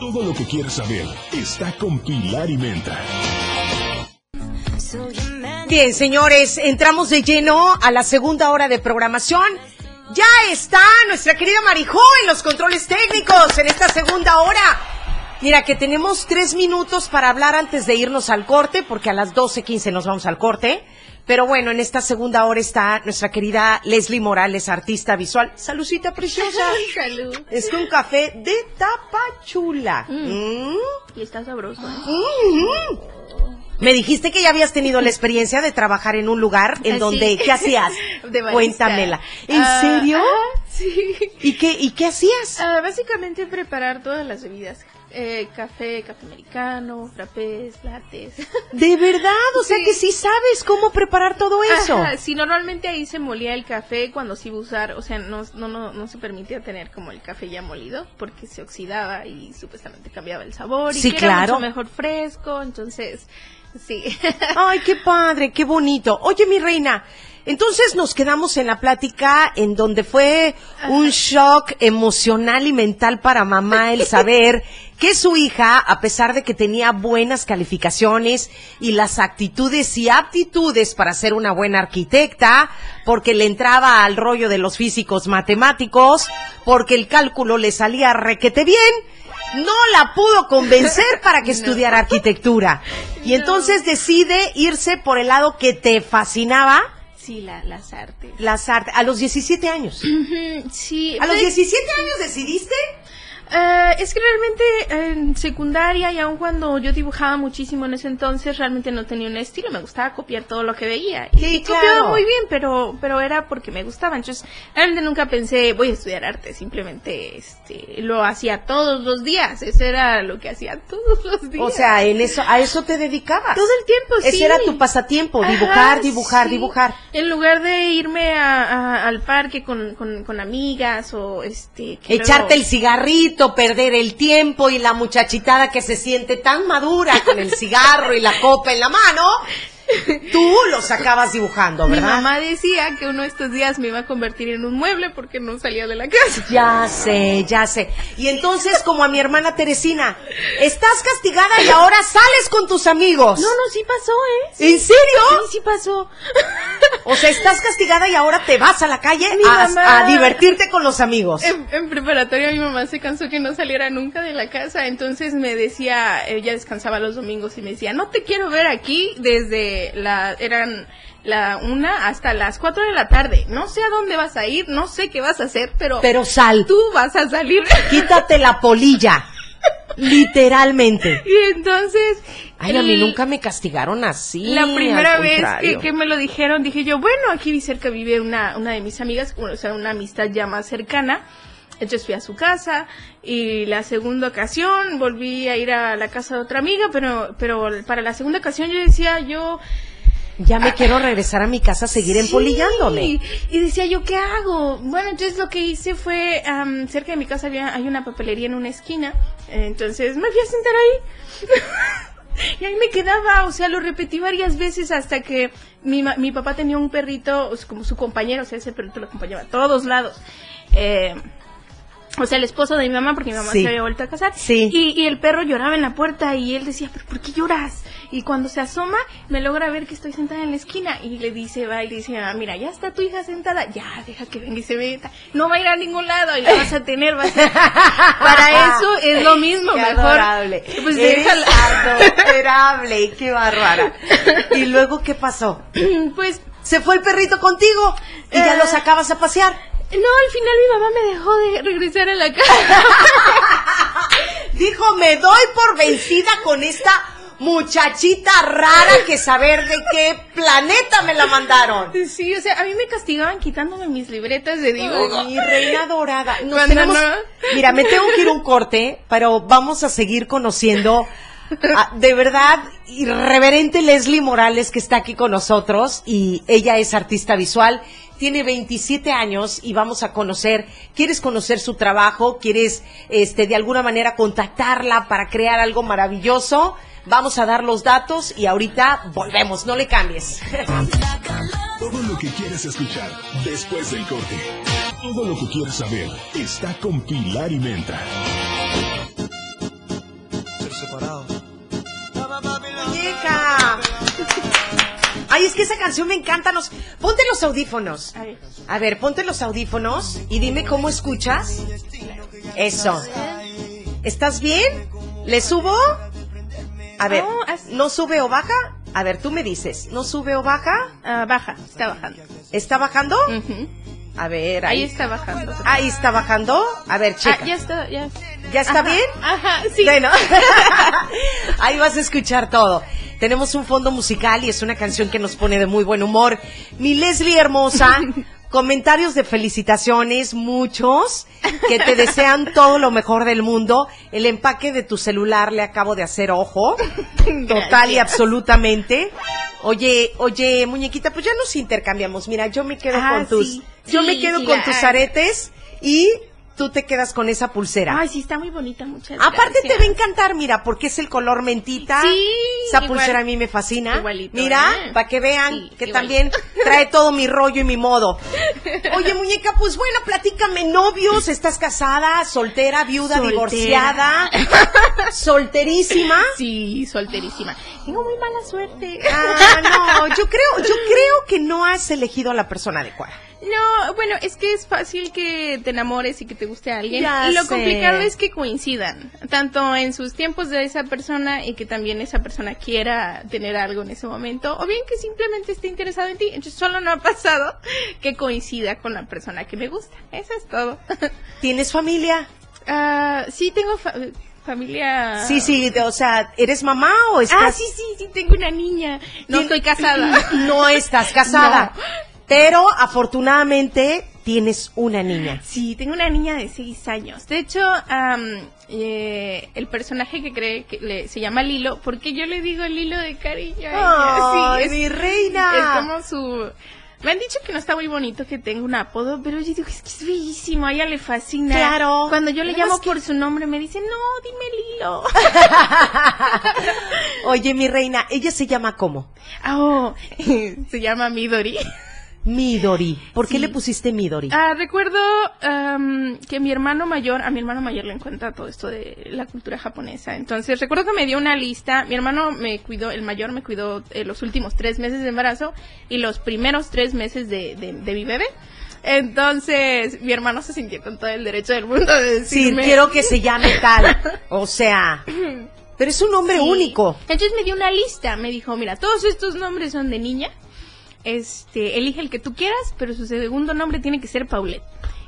[0.00, 2.98] Todo lo que quieres saber está con Pilar y Menta.
[5.68, 9.44] Bien, señores, entramos de lleno a la segunda hora de programación.
[10.14, 14.80] Ya está nuestra querida Marijó en los controles técnicos en esta segunda hora.
[15.42, 19.34] Mira, que tenemos tres minutos para hablar antes de irnos al corte, porque a las
[19.34, 20.82] 12.15 nos vamos al corte.
[21.26, 25.52] Pero bueno, en esta segunda hora está nuestra querida Leslie Morales, artista visual.
[25.56, 26.64] Salucita preciosa.
[26.94, 27.36] Salud.
[27.50, 30.06] Es que un café de tapachula.
[30.08, 30.74] Mm.
[31.16, 31.82] Y está sabroso.
[31.82, 32.10] ¿eh?
[32.10, 33.17] Ujú.
[33.80, 36.98] Me dijiste que ya habías tenido la experiencia de trabajar en un lugar en Ah,
[36.98, 37.38] donde, sí.
[37.44, 37.92] ¿qué hacías?
[38.28, 38.42] De.
[38.42, 39.20] Cuéntamela.
[39.46, 40.18] ¿En Ah, serio?
[40.20, 41.14] ah, sí.
[41.42, 42.58] ¿Y qué, ¿Y qué hacías?
[42.60, 44.84] Ah, básicamente preparar todas las bebidas.
[45.10, 48.34] Eh, café, café americano, frappés, lattes.
[48.72, 51.96] De verdad, o sea que sí sabes cómo preparar todo eso.
[51.96, 55.18] Ajá, sí, normalmente ahí se molía el café cuando se iba a usar, o sea,
[55.18, 59.24] no, no, no, no se permitía tener como el café ya molido porque se oxidaba
[59.24, 61.54] y supuestamente cambiaba el sabor y Sí, que era claro.
[61.54, 63.26] mucho mejor fresco, entonces,
[63.86, 64.04] sí.
[64.56, 66.18] Ay, qué padre, qué bonito.
[66.22, 67.04] Oye, mi reina,
[67.48, 70.54] entonces nos quedamos en la plática en donde fue
[70.90, 74.62] un shock emocional y mental para mamá el saber
[74.98, 78.50] que su hija, a pesar de que tenía buenas calificaciones
[78.80, 82.68] y las actitudes y aptitudes para ser una buena arquitecta,
[83.06, 86.26] porque le entraba al rollo de los físicos matemáticos,
[86.66, 88.92] porque el cálculo le salía requete bien,
[89.56, 92.82] no la pudo convencer para que estudiara arquitectura.
[93.24, 93.36] Y No.
[93.36, 96.82] entonces decide irse por el lado que te fascinaba,
[97.16, 98.32] sí, la, las artes.
[98.38, 100.02] las artes, a los 17 años.
[100.72, 101.16] Sí.
[101.20, 102.74] ¿A los pues, 17 años decidiste?
[103.50, 108.58] Eh, es que realmente en secundaria y aun cuando yo dibujaba muchísimo en ese entonces,
[108.58, 111.28] realmente no tenía un estilo, me gustaba copiar todo lo que veía.
[111.36, 111.80] Sí, y claro.
[111.80, 114.16] copiaba muy bien, pero, pero era porque me gustaba.
[114.16, 114.44] Entonces,
[114.74, 119.62] realmente nunca pensé, voy a estudiar arte, simplemente este, lo hacía todos los días.
[119.62, 121.64] Eso era lo que hacía todos los días.
[121.64, 123.54] O sea, en eso, a eso te dedicabas.
[123.54, 124.28] todo el tiempo, sí.
[124.28, 126.50] Ese era tu pasatiempo, dibujar, Ajá, dibujar, sí.
[126.52, 126.94] dibujar.
[127.12, 131.98] En lugar de irme a- a- al parque con, con, con amigas o este...
[131.98, 136.66] que Echarte luego- el cigarrito, perder el tiempo y la muchachitada que se siente tan
[136.66, 139.22] madura con el cigarro y la copa en la mano,
[140.32, 142.08] tú lo sacabas dibujando, Mi ¿verdad?
[142.16, 145.40] mamá decía que uno de estos días me iba a convertir en un mueble porque
[145.40, 146.44] no salía de la casa.
[146.50, 147.90] Ya sé, ya sé.
[148.16, 150.16] Y entonces, como a mi hermana Teresina,
[150.60, 153.40] estás castigada y ahora sales con tus amigos.
[153.40, 154.72] No, no, sí pasó, ¿eh?
[154.72, 154.96] ¿En serio?
[155.50, 156.08] Sí, sí pasó.
[157.04, 160.06] O sea, estás castigada y ahora te vas a la calle Mi a, mamá- a
[160.06, 161.42] divertirte con los amigos.
[161.44, 165.34] En, en preparatoria mi mamá se cansó que no saliera nunca de la casa, entonces
[165.34, 169.77] me decía, ella descansaba los domingos y me decía, no te quiero ver aquí desde
[169.94, 170.86] la, eran
[171.24, 174.68] la una hasta las cuatro de la tarde, no sé a dónde vas a ir,
[174.68, 177.62] no sé qué vas a hacer, pero, Pero sal, tú vas a salir.
[177.90, 179.24] quítate la polilla.
[179.96, 181.22] Literalmente.
[181.26, 182.22] Y entonces...
[182.60, 184.54] Ay, a mí nunca me castigaron así.
[184.54, 188.56] La primera vez que, que me lo dijeron, dije yo, bueno, aquí cerca vive una,
[188.56, 191.24] una de mis amigas, o sea, una amistad ya más cercana.
[191.80, 192.86] Entonces fui a su casa
[193.22, 197.68] y la segunda ocasión volví a ir a la casa de otra amiga, pero, pero
[197.86, 199.58] para la segunda ocasión yo decía, yo...
[200.40, 203.00] Ya me quiero regresar a mi casa a seguir empolillándome.
[203.00, 203.20] Sí,
[203.50, 204.78] Y decía yo, ¿qué hago?
[204.78, 208.46] Bueno, entonces lo que hice fue, am, cerca de mi casa había, hay una papelería
[208.46, 209.14] en una esquina,
[209.48, 212.56] entonces me fui a sentar ahí.
[212.60, 215.50] y ahí me quedaba, o sea, lo repetí varias veces hasta que
[215.82, 219.00] mi, mi papá tenía un perrito, o sea, como su compañero, o sea, ese perrito
[219.00, 220.20] lo acompañaba a todos lados.
[220.72, 221.16] Eh,
[222.20, 223.62] o sea, el esposo de mi mamá, porque mi mamá Sí.
[223.62, 224.32] se había vuelto a casar.
[224.36, 224.68] Sí.
[224.72, 227.82] Y, y el perro lloraba en la puerta y él decía, ¿pero por qué lloras?
[228.10, 228.96] Y cuando se asoma,
[229.28, 230.98] me logra ver que estoy sentada en la esquina.
[231.02, 233.68] Y le dice, va y le dice, ah, mira, ya está tu hija sentada.
[233.70, 235.10] Ya, deja que venga y se meta.
[235.34, 237.14] No va a ir a ningún lado y la vas a tener.
[237.16, 237.50] Vas a...
[238.18, 239.98] Para eso es lo mismo, Qué mejor.
[240.06, 240.64] adorable.
[240.82, 241.46] Pues Eres déjala.
[242.26, 243.92] adorable, qué bárbara.
[244.54, 245.62] ¿Y luego qué pasó?
[246.16, 247.94] pues, Se fue el perrito contigo
[248.30, 248.58] y ya Eh.
[248.58, 249.54] lo sacabas a pasear.
[249.90, 252.84] No, al final mi mamá me dejó de regresar a la casa.
[254.52, 256.90] Dijo, me doy por vencida con esta
[257.38, 261.92] muchachita rara que saber de qué planeta me la mandaron.
[262.08, 265.24] sí, o sea, a mí me castigaban quitándome mis libretas de dibujo.
[265.24, 266.36] Mi reina dorada.
[266.42, 267.14] Nos Cuando tenemos- no.
[267.54, 271.06] Mira, me tengo que ir un corte, pero vamos a seguir conociendo
[271.76, 272.58] a- de verdad
[272.88, 277.80] irreverente Leslie Morales que está aquí con nosotros y ella es artista visual.
[278.18, 283.82] Tiene 27 años y vamos a conocer, quieres conocer su trabajo, quieres este de alguna
[283.82, 286.74] manera contactarla para crear algo maravilloso.
[287.06, 290.40] Vamos a dar los datos y ahorita volvemos, no le cambies.
[291.78, 293.10] Todo lo que quieres escuchar
[293.44, 294.36] después del corte.
[295.00, 298.00] Todo lo que quieres saber está con Pilar y Menta.
[302.86, 303.78] Muñeca.
[305.30, 306.52] Ay, es que esa canción me encanta.
[306.52, 306.70] Nos...
[307.00, 308.14] Ponte los audífonos.
[308.66, 308.98] A ver.
[308.98, 311.58] Ponte los audífonos y dime cómo escuchas.
[312.56, 313.00] Eso.
[314.02, 314.88] ¿Estás bien?
[315.26, 315.74] ¿Le subo?
[317.00, 318.54] A ver, No, as- ¿no sube o baja?
[318.94, 320.74] A ver, tú me dices, ¿no sube o baja?
[321.04, 322.22] Ah, baja, está bajando.
[322.50, 323.16] ¿Está bajando?
[324.16, 324.82] A ver, Ahí ahí.
[324.84, 325.54] está bajando.
[325.64, 326.64] Ahí está bajando.
[326.88, 327.38] A ver, chica.
[327.40, 328.08] Ah, ya está, ya.
[328.52, 329.04] ¿Ya está Ajá, bien?
[329.22, 329.84] Ajá, sí.
[329.84, 330.08] Bueno,
[331.60, 332.82] ahí vas a escuchar todo.
[333.18, 336.38] Tenemos un fondo musical y es una canción que nos pone de muy buen humor.
[336.78, 337.98] Mi Leslie hermosa,
[338.50, 341.26] comentarios de felicitaciones, muchos,
[341.68, 343.88] que te desean todo lo mejor del mundo.
[344.12, 346.76] El empaque de tu celular le acabo de hacer ojo,
[347.48, 349.10] total y absolutamente.
[349.62, 352.28] Oye, oye, muñequita, pues ya nos intercambiamos.
[352.28, 353.62] Mira, yo me quedo Ah, con tus, sí.
[353.88, 355.50] yo me quedo sí, con tus aretes
[355.82, 356.08] y
[356.58, 357.96] tú te quedas con esa pulsera.
[357.98, 361.08] Ay, sí, está muy bonita, muchas Aparte te va a encantar, mira, porque es el
[361.08, 362.02] color mentita.
[362.02, 362.22] Sí,
[362.68, 363.96] Esa igual- pulsera a mí me fascina.
[363.96, 364.90] igualito, Mira, ¿eh?
[364.92, 365.92] para que vean Sí, que igualito.
[365.98, 366.32] también
[366.64, 368.18] trae todo mi rollo y mi modo.
[368.96, 373.30] Oye, muñeca, pues bueno, platícame, novios, ¿estás casada, soltera, viuda, Soltera.
[373.30, 374.30] divorciada?
[375.12, 376.20] ¿Solterísima?
[376.36, 377.56] Sí, solterísima.
[377.84, 378.98] Tengo muy mala suerte.
[379.10, 383.12] Ah, no, yo creo, yo creo que no has elegido a la persona adecuada.
[383.40, 387.02] No, bueno, es que es fácil que te enamores y que te guste a alguien.
[387.02, 387.48] Ya y lo sé.
[387.48, 392.18] complicado es que coincidan, tanto en sus tiempos de esa persona y que también esa
[392.20, 396.26] persona quiera tener algo en ese momento, o bien que simplemente esté interesado en ti.
[396.28, 397.56] Entonces solo no ha pasado
[398.00, 399.96] que coincida con la persona que me gusta.
[400.10, 400.78] Eso es todo.
[401.40, 402.26] ¿Tienes familia?
[402.66, 403.94] Ah, sí, tengo fa-
[404.44, 405.24] familia.
[405.26, 407.56] Sí, sí, o sea, ¿eres mamá o Ah, estás...?
[407.56, 408.98] sí, sí, sí, tengo una niña.
[409.28, 410.28] No estoy casada.
[410.32, 411.72] No estás casada.
[411.84, 412.07] No.
[412.28, 415.40] Pero afortunadamente tienes una niña.
[415.42, 417.26] Sí, tengo una niña de seis años.
[417.26, 418.22] De hecho, am,
[418.68, 422.98] eh, el personaje que cree que le, se llama Lilo, porque yo le digo Lilo
[422.98, 424.54] de cariño a ella.
[424.54, 425.52] ¡Ay, Sí, es, mi reina!
[425.56, 426.50] es como su...
[427.00, 429.68] Me han dicho que no está muy bonito que tenga un apodo, pero yo digo,
[429.68, 431.54] es que es bellísimo, a ella le fascina.
[431.54, 432.06] Claro.
[432.08, 433.86] Cuando yo le llamo que- por su nombre, me dice, no,
[434.24, 435.04] dime Lilo.
[437.24, 439.12] Oye, mi reina, ella se llama ¿cómo?
[439.42, 439.94] Ah, oh,
[440.70, 441.56] se llama Midori.
[442.28, 442.98] Midori.
[443.14, 443.38] ¿Por qué Sí.
[443.40, 444.28] le pusiste Midori?
[444.32, 444.98] Ah, recuerdo
[445.42, 449.26] am, que mi hermano mayor, a mi hermano mayor le encanta todo esto de la
[449.26, 450.14] cultura japonesa.
[450.16, 451.84] Entonces, recuerdo que me dio una lista.
[451.86, 455.52] Mi hermano me cuidó, el mayor me cuidó eh, los últimos tres meses de embarazo
[455.88, 458.26] y los primeros tres meses de, de, de mi bebé.
[458.84, 462.62] Entonces, mi hermano se sintió con todo el derecho del mundo de sí, decirme...
[462.64, 463.96] quiero que se llame tal.
[464.28, 465.04] O sea,
[465.76, 466.40] pero es un nombre Sí.
[466.48, 466.96] único.
[467.02, 470.30] Entonces me dio una lista, me dijo, mira, todos estos nombres son de niña,
[471.16, 474.62] este, elige el que tú quieras, pero su segundo nombre tiene que ser Paulette.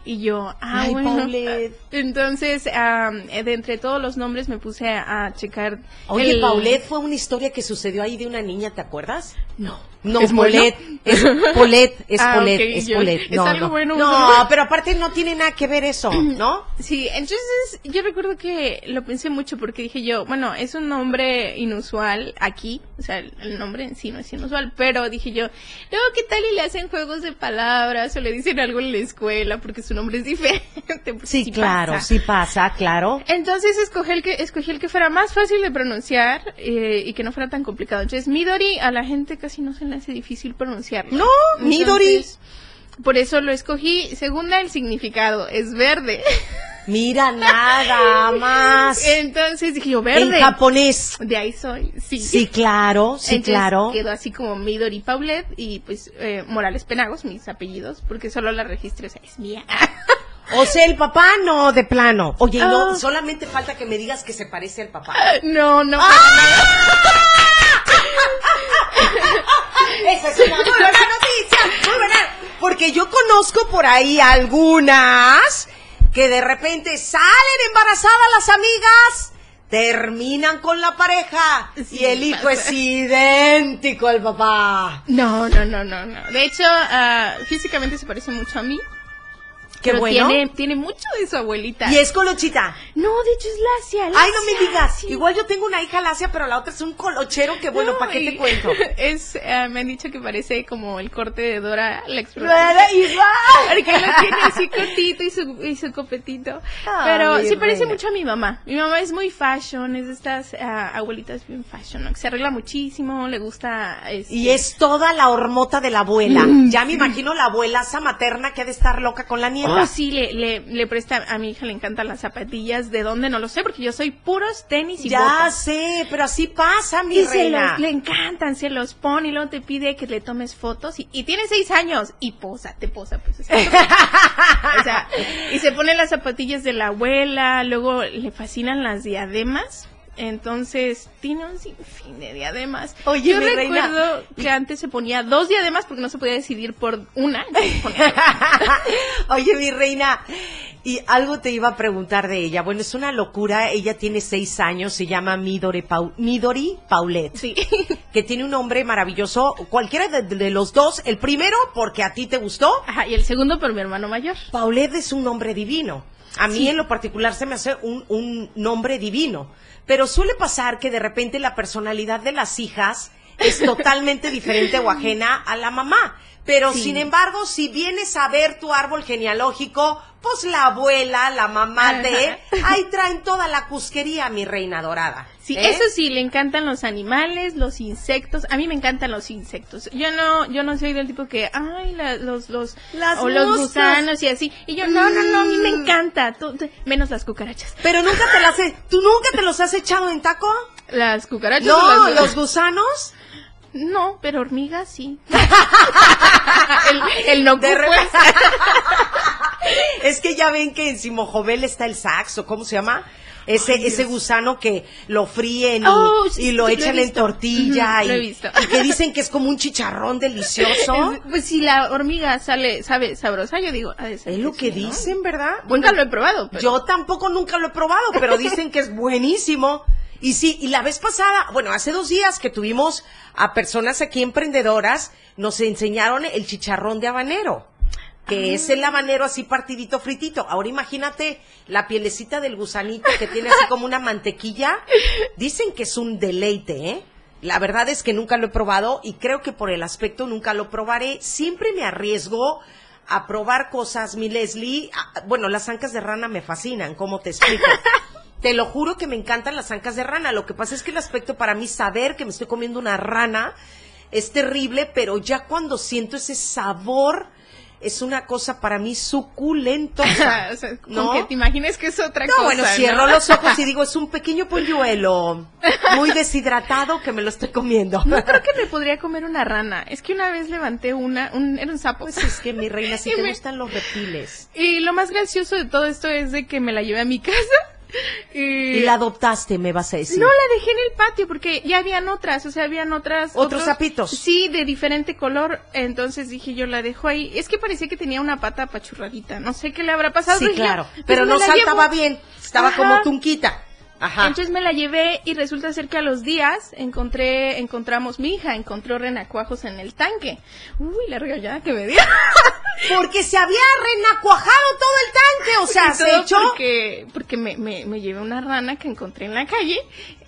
[0.05, 1.15] Y yo, ah, Ay, bueno.
[1.17, 1.79] Paulette.
[1.91, 5.79] Entonces, eh, de entre todos los nombres me puse a, a checar.
[6.09, 9.37] Oye, el- Paulette fue una historia que sucedió ahí de una niña, ¿te acuerdas?
[9.59, 9.79] No.
[10.03, 10.53] No, ¿Es bueno?
[10.59, 11.25] Paulette, es
[11.55, 13.71] Paulette, es Ah, ok, es yo- es No, algo no.
[13.71, 14.47] bueno, no, ¿no?
[14.49, 16.65] pero aparte no tiene nada que ver eso, ¿no?
[16.81, 17.37] Sí, entonces
[17.85, 22.81] yo recuerdo que lo pensé mucho porque dije yo, bueno, es un nombre inusual aquí,
[22.99, 25.49] o sea, el, nombre en sí no es inusual, pero dije yo,
[25.91, 28.99] luego qué tal y le hacen juegos de palabras o le dicen algo en la
[28.99, 30.65] escuela porque su nombre es diferente.
[31.13, 32.07] porque Sí, claro, pasa.
[32.07, 33.23] sí pasa, claro.
[33.29, 37.23] Entonces escogí el que escogí el que fuera más fácil de pronunciar eh, y que
[37.23, 38.01] no fuera tan complicado.
[38.01, 41.17] Entonces Midori a la gente casi no se le hace difícil pronunciarlo.
[41.19, 41.27] No,
[41.59, 42.25] Midori.
[43.05, 44.15] Por eso lo escogí.
[44.17, 46.23] Segunda, el significado es verde.
[46.87, 49.03] Mira, nada más.
[49.07, 50.41] Entonces dije yo, En verde.
[50.41, 51.17] japonés.
[51.21, 52.19] De ahí soy, sí.
[52.19, 53.91] Sí, claro, sí, Entonces, claro.
[53.93, 58.65] Quedó así como Midori Paulet y pues eh, Morales Penagos, mis apellidos, porque solo la
[58.65, 59.65] registré, o sea, es mía.
[60.53, 62.35] O sea, el papá no, de plano.
[62.41, 62.97] Oye, no, Ah.
[62.97, 65.15] solamente falta que me digas que se parece al papá.
[65.45, 66.01] no, no.
[70.09, 72.37] Esa es una muy buena noticia, muy buena.
[72.61, 75.69] Porque yo conozco por ahí algunas
[76.13, 77.27] que de repente salen
[77.69, 79.33] embarazadas las amigas,
[79.69, 82.63] terminan con la pareja y el hijo pasa.
[82.63, 85.05] es idéntico al papá.
[85.07, 86.33] No, no, no, no, no.
[86.33, 88.79] De hecho, ah, físicamente se parece mucho a mí.
[89.83, 90.29] Qué pero bueno.
[90.29, 91.91] Tiene, tiene mucho de su abuelita.
[91.91, 92.77] Y es colochita.
[92.95, 94.05] No, de hecho es Lacia.
[94.15, 94.99] Ay, no me digas.
[94.99, 95.09] sí.
[95.09, 97.99] Igual yo tengo una hija lacia, pero la otra es un colochero que bueno, No,
[97.99, 98.71] ¿para qué te cuento?
[98.97, 103.27] Es, ah, me han dicho que parece como el corte de Dora la Era igual.
[103.69, 106.61] Porque lo tiene así cortito y su, y su copetito.
[107.05, 108.63] Pero sí parece mucho a mi mamá.
[108.67, 112.11] Mi mamá es muy fashion, es de estas ah, abuelitas bien fashion, ¿no?
[112.11, 114.11] que se arregla muchísimo, le gusta...
[114.11, 116.47] este, Y es toda la hormota de la abuela.
[116.69, 119.70] Ya me imagino la abuelaza materna que ha de estar loca con la nieta.
[119.71, 123.31] Oh, sí, le, le, le presta, a mi hija le encantan las zapatillas, ¿de dónde?
[123.31, 125.55] No lo sé, porque yo soy puros tenis y ya botas.
[125.65, 127.73] sé, pero así pasa, mi Y se reina.
[127.73, 131.09] los, le encantan, se los pone y luego te pide que le tomes fotos y,
[131.13, 133.41] y tiene seis años y posa, te posa, pues.
[133.41, 133.57] o sea,
[134.81, 135.09] o sea,
[135.53, 139.89] y se pone las zapatillas de la abuela, luego le fascinan las diademas.
[140.21, 142.95] Entonces, tiene un sinfín de diademas.
[143.07, 143.87] Oye, Yo mi reina.
[143.87, 147.45] recuerdo que antes se ponía dos diademas porque no se podía decidir por una.
[149.31, 150.21] Oye, mi reina,
[150.85, 152.63] y algo te iba a preguntar de ella.
[152.63, 153.71] Bueno, es una locura.
[153.71, 157.55] Ella tiene seis años, se llama Midori, Pau- Midori Paulette, Sí.
[158.13, 159.55] que tiene un nombre maravilloso.
[159.69, 161.03] Cualquiera de, de los dos.
[161.05, 162.73] El primero, porque a ti te gustó.
[162.87, 164.37] Ajá, y el segundo por mi hermano mayor.
[164.51, 166.05] Paulette es un nombre divino.
[166.39, 166.69] A mí Sí.
[166.69, 169.51] en lo particular se me hace un, un nombre divino.
[169.87, 174.91] Pero suele pasar que de repente la personalidad de las hijas es totalmente diferente o
[174.91, 176.19] ajena a la mamá.
[176.47, 176.83] Pero Sí.
[176.85, 182.39] sin embargo, si vienes a ver tu árbol genealógico, pues la abuela, la mamá de,
[182.65, 185.27] ahí traen toda la cusquería, mi reina dorada.
[185.43, 185.71] Sí, ¿Eh?
[185.71, 188.47] eso sí, le encantan los animales, los insectos.
[188.51, 189.89] A mí me encantan los insectos.
[189.93, 193.57] Yo no, yo no soy del tipo que, ay, la- los, los, Las o los
[193.59, 194.53] gusanos y así.
[194.67, 195.83] Y yo, no, no, no, a mí me Mm.
[195.83, 196.35] encanta.
[196.39, 197.75] Tú- tú- menos las cucarachas.
[197.83, 200.53] Pero nunca te las he, ¿tú nunca te los has echado en taco?
[200.91, 201.67] Las cucarachas.
[201.67, 203.15] No, o las- los gusanos.
[203.73, 205.19] No, pero hormigas sí.
[206.91, 208.19] el, el no De repente-
[210.03, 213.05] es que ya ven que en Simojovel está el saxo, ¿cómo se llama?
[213.47, 216.73] Ese, Ay, ese gusano que lo fríen y, Oh, sí, y lo sí, lo he
[216.75, 218.49] echan en tortilla y, lo he visto.
[218.63, 221.13] y que dicen que es como un chicharrón delicioso.
[221.15, 225.23] Es- Pues si la hormiga sale, sabe sabrosa, yo digo, ser Es lo que dicen,
[225.23, 225.55] ¿verdad?
[225.69, 226.49] Nunca lo he probado.
[226.51, 226.63] Pero...
[226.63, 229.85] Yo tampoco nunca lo he probado, pero dicen que es buenísimo.
[230.21, 233.05] Y sí, y la vez pasada, bueno, hace dos días que tuvimos
[233.35, 237.67] a personas aquí emprendedoras, nos enseñaron el chicharrón de habanero,
[238.27, 240.47] que es el habanero así partidito fritito.
[240.49, 244.79] Ahora imagínate la pielecita del gusanito que tiene así como una mantequilla.
[245.37, 247.03] Dicen que es un deleite, ¿eh?
[247.41, 250.53] La verdad es que nunca lo he probado y creo que por el aspecto nunca
[250.53, 251.19] lo probaré.
[251.23, 252.61] Siempre me arriesgo
[253.09, 254.91] a probar cosas, mi Leslie.
[254.93, 257.65] Ah, Bueno, las ancas de rana me fascinan, ¿cómo te explico?
[258.43, 260.33] Te lo juro que me encantan las ancas de rana.
[260.33, 262.97] Lo que pasa es que el aspecto para mí, saber que me estoy comiendo una
[262.97, 263.55] rana,
[264.11, 267.27] es terrible, pero ya cuando siento ese sabor,
[267.83, 270.49] es una cosa para mí suculentosa.
[270.53, 271.13] o sea, ¿No?
[271.13, 272.45] que te imagines que es otra No, cosa.
[272.45, 272.69] bueno, ¿no?
[272.71, 275.47] cierro los ojos y digo, es un pequeño polluelo
[275.97, 278.03] muy deshidratado que me lo estoy comiendo.
[278.07, 279.83] No creo que me podría comer una rana.
[279.83, 282.01] Es que una vez levanté una, un, era un sapo.
[282.05, 284.49] Pues es que mi reina, si te me- gustan los reptiles.
[284.55, 287.21] Y lo más gracioso de todo esto es de que me la llevé a mi
[287.21, 287.37] casa
[288.35, 290.19] Y, Y la adoptaste, me vas a decir.
[290.19, 293.33] no la dejé en el patio porque ya habían otras, o sea, habían otras.
[293.35, 294.11] ¿Otros sapitos?
[294.11, 295.61] Sí, de diferente color.
[295.73, 297.33] Entonces dije, yo la dejo ahí.
[297.37, 299.41] Es que parecía que tenía una pata apachurradita.
[299.41, 300.39] No sé qué le habrá pasado.
[300.39, 300.87] Sí, dije, claro.
[300.93, 301.95] pues Pero no saltaba llevo.
[301.95, 302.21] bien.
[302.43, 302.77] Estaba Ajá.
[302.77, 303.65] como tunquita.
[304.01, 304.29] Ajá.
[304.29, 308.55] Entonces me la llevé y resulta ser que a los días encontré, encontramos mi hija,
[308.55, 310.39] encontró renacuajos en el tanque.
[310.79, 312.01] Uy, la regañada que me dio.
[312.97, 313.61] Porque se había
[313.95, 315.59] renacuajado todo el tanque.
[315.63, 316.41] O sea, se echó.
[316.49, 319.79] Porque, porque me, me, me llevé una rana que encontré en la calle.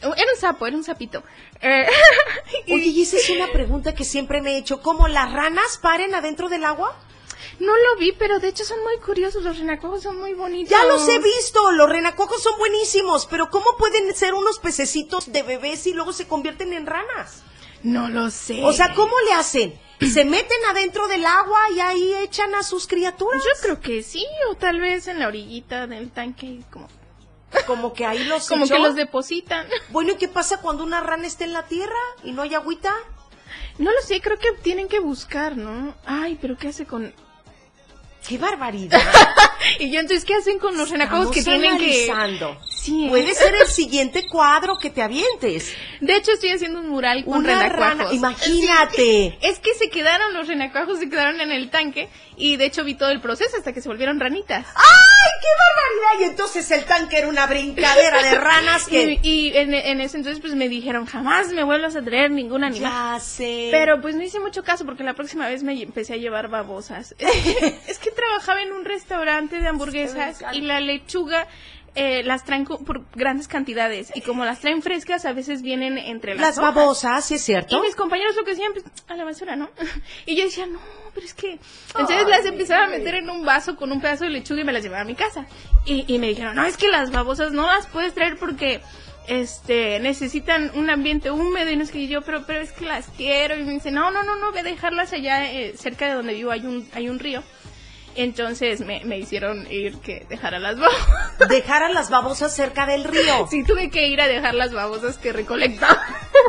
[0.01, 1.23] Era un sapo, era un sapito.
[1.63, 1.87] Eh,
[2.73, 4.83] Oye, y esa es una pregunta que siempre me he hecho.
[4.83, 6.95] ¿Cómo las ranas paren adentro del agua?
[7.63, 9.43] No lo vi, pero de hecho son muy curiosos.
[9.43, 10.71] Los renacuajos son muy bonitos.
[10.71, 15.43] Ya los he visto, los renacuajos son buenísimos, pero ¿cómo pueden ser unos pececitos de
[15.43, 17.43] bebés y luego se convierten en ranas?
[17.83, 18.63] No lo sé.
[18.65, 19.81] O sea, ¿cómo le hacen?
[20.01, 23.43] ¿Se meten adentro del agua y ahí echan a sus criaturas?
[23.43, 26.89] Yo creo que sí, o tal vez en la orillita del tanque, como,
[27.67, 28.75] Como que ahí los como echó.
[28.75, 29.67] que los depositan.
[29.91, 32.93] Bueno, ¿y qué pasa cuando una rana está en la tierra y no hay agüita?
[33.79, 35.95] No lo sé, creo que tienen que buscar, ¿no?
[36.05, 37.15] Ay, pero ¿qué hace con...?
[38.27, 39.01] ¡Qué barbaridad!
[39.79, 42.13] Y yo entonces, ¿qué hacen con los renacuajos que tienen que...?
[42.83, 43.11] Sí, ¿eh?
[43.11, 45.73] Puede ser el siguiente cuadro que te avientes.
[46.01, 47.99] De hecho, estoy haciendo un mural con Una renacuajos.
[47.99, 48.97] rana, imagínate.
[48.97, 49.35] Sí.
[49.41, 52.95] Es que se quedaron los renacuajos, se quedaron en el tanque y de hecho vi
[52.95, 54.67] todo el proceso hasta que se volvieron ranitas.
[54.75, 56.27] ¡Ay, qué barbaridad!
[56.27, 59.21] Y entonces el tanque era una brincadera de ranas que...
[59.23, 62.65] Y, y en, en ese entonces pues me dijeron, jamás me vuelvas a traer ningún
[62.65, 62.91] animal.
[62.91, 63.69] Ya sé.
[63.71, 67.15] Pero pues no hice mucho caso porque la próxima vez me empecé a llevar babosas.
[67.19, 71.47] Es que, es que trabajaba en un restaurante de hamburguesas y la lechuga
[71.95, 76.35] eh, las traen por grandes cantidades y como las traen frescas a veces vienen entre
[76.35, 76.75] las Las hojas.
[76.75, 77.83] babosas, ¿sí es Y cierto?
[77.83, 79.69] mis compañeros lo que decían, pues, a la basura, ¿no?
[80.27, 80.79] Y yo decía, no,
[81.15, 81.59] pero es que...
[81.89, 84.73] Entonces las empezaba a meter en un vaso con un pedazo de lechuga y me
[84.73, 85.47] las llevaba a mi casa.
[85.85, 88.81] Y, y me dijeron, no, es que las babosas no las puedes traer porque
[89.29, 93.07] este necesitan un ambiente húmedo y no es que yo, pero, pero es que las
[93.17, 93.57] quiero.
[93.57, 96.35] Y me dice, no, no, no, no, ve a dejarlas allá eh, cerca de donde
[96.35, 97.43] vivo, hay un, hay un río.
[98.15, 101.49] Entonces me, me hicieron ir que dejara las babosas.
[101.49, 103.47] Dejar a las babosas cerca del río.
[103.51, 105.99] Sí, tuve que ir a dejar las babosas que recolectaba.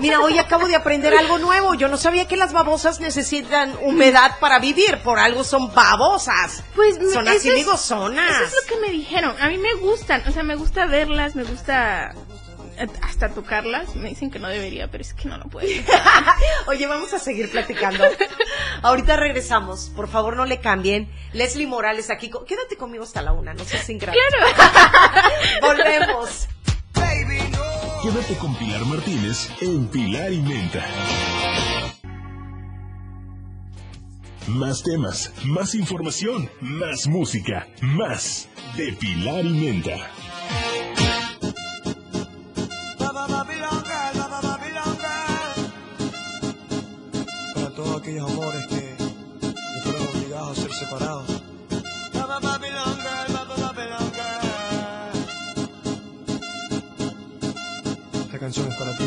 [0.02, 1.74] Mira, hoy acabo de aprender algo nuevo.
[1.76, 4.98] Yo no sabía que las babosas necesitan humedad para vivir.
[5.04, 6.64] Por algo son babosas.
[6.76, 8.32] Pues Son así es- ligozonas.
[8.42, 9.36] Eso es lo que me dijeron.
[9.42, 12.14] A mí me gustan, o sea, me gusta verlas, me gusta
[13.02, 13.96] hasta tocarlas.
[13.96, 15.68] Me dicen que no debería, pero es que no lo puedo.
[16.68, 18.04] Oye, vamos a seguir platicando.
[18.82, 19.92] Ahorita regresamos.
[19.96, 21.10] Por favor, no le cambien.
[21.34, 22.32] Leslie Morales aquí.
[22.48, 23.54] Quédate conmigo hasta la una.
[23.54, 24.18] No seas ingrato.
[25.62, 26.48] Volvemos.
[28.04, 30.86] Quédate con Pilar Martínez en Pilar y Menta.
[34.48, 40.12] Más temas, más información, más música, más de Pilar y Menta.
[47.84, 51.44] Todos aquellos amores que, que fueron obligados a ser separados.
[58.26, 59.06] Esta canción es para ti.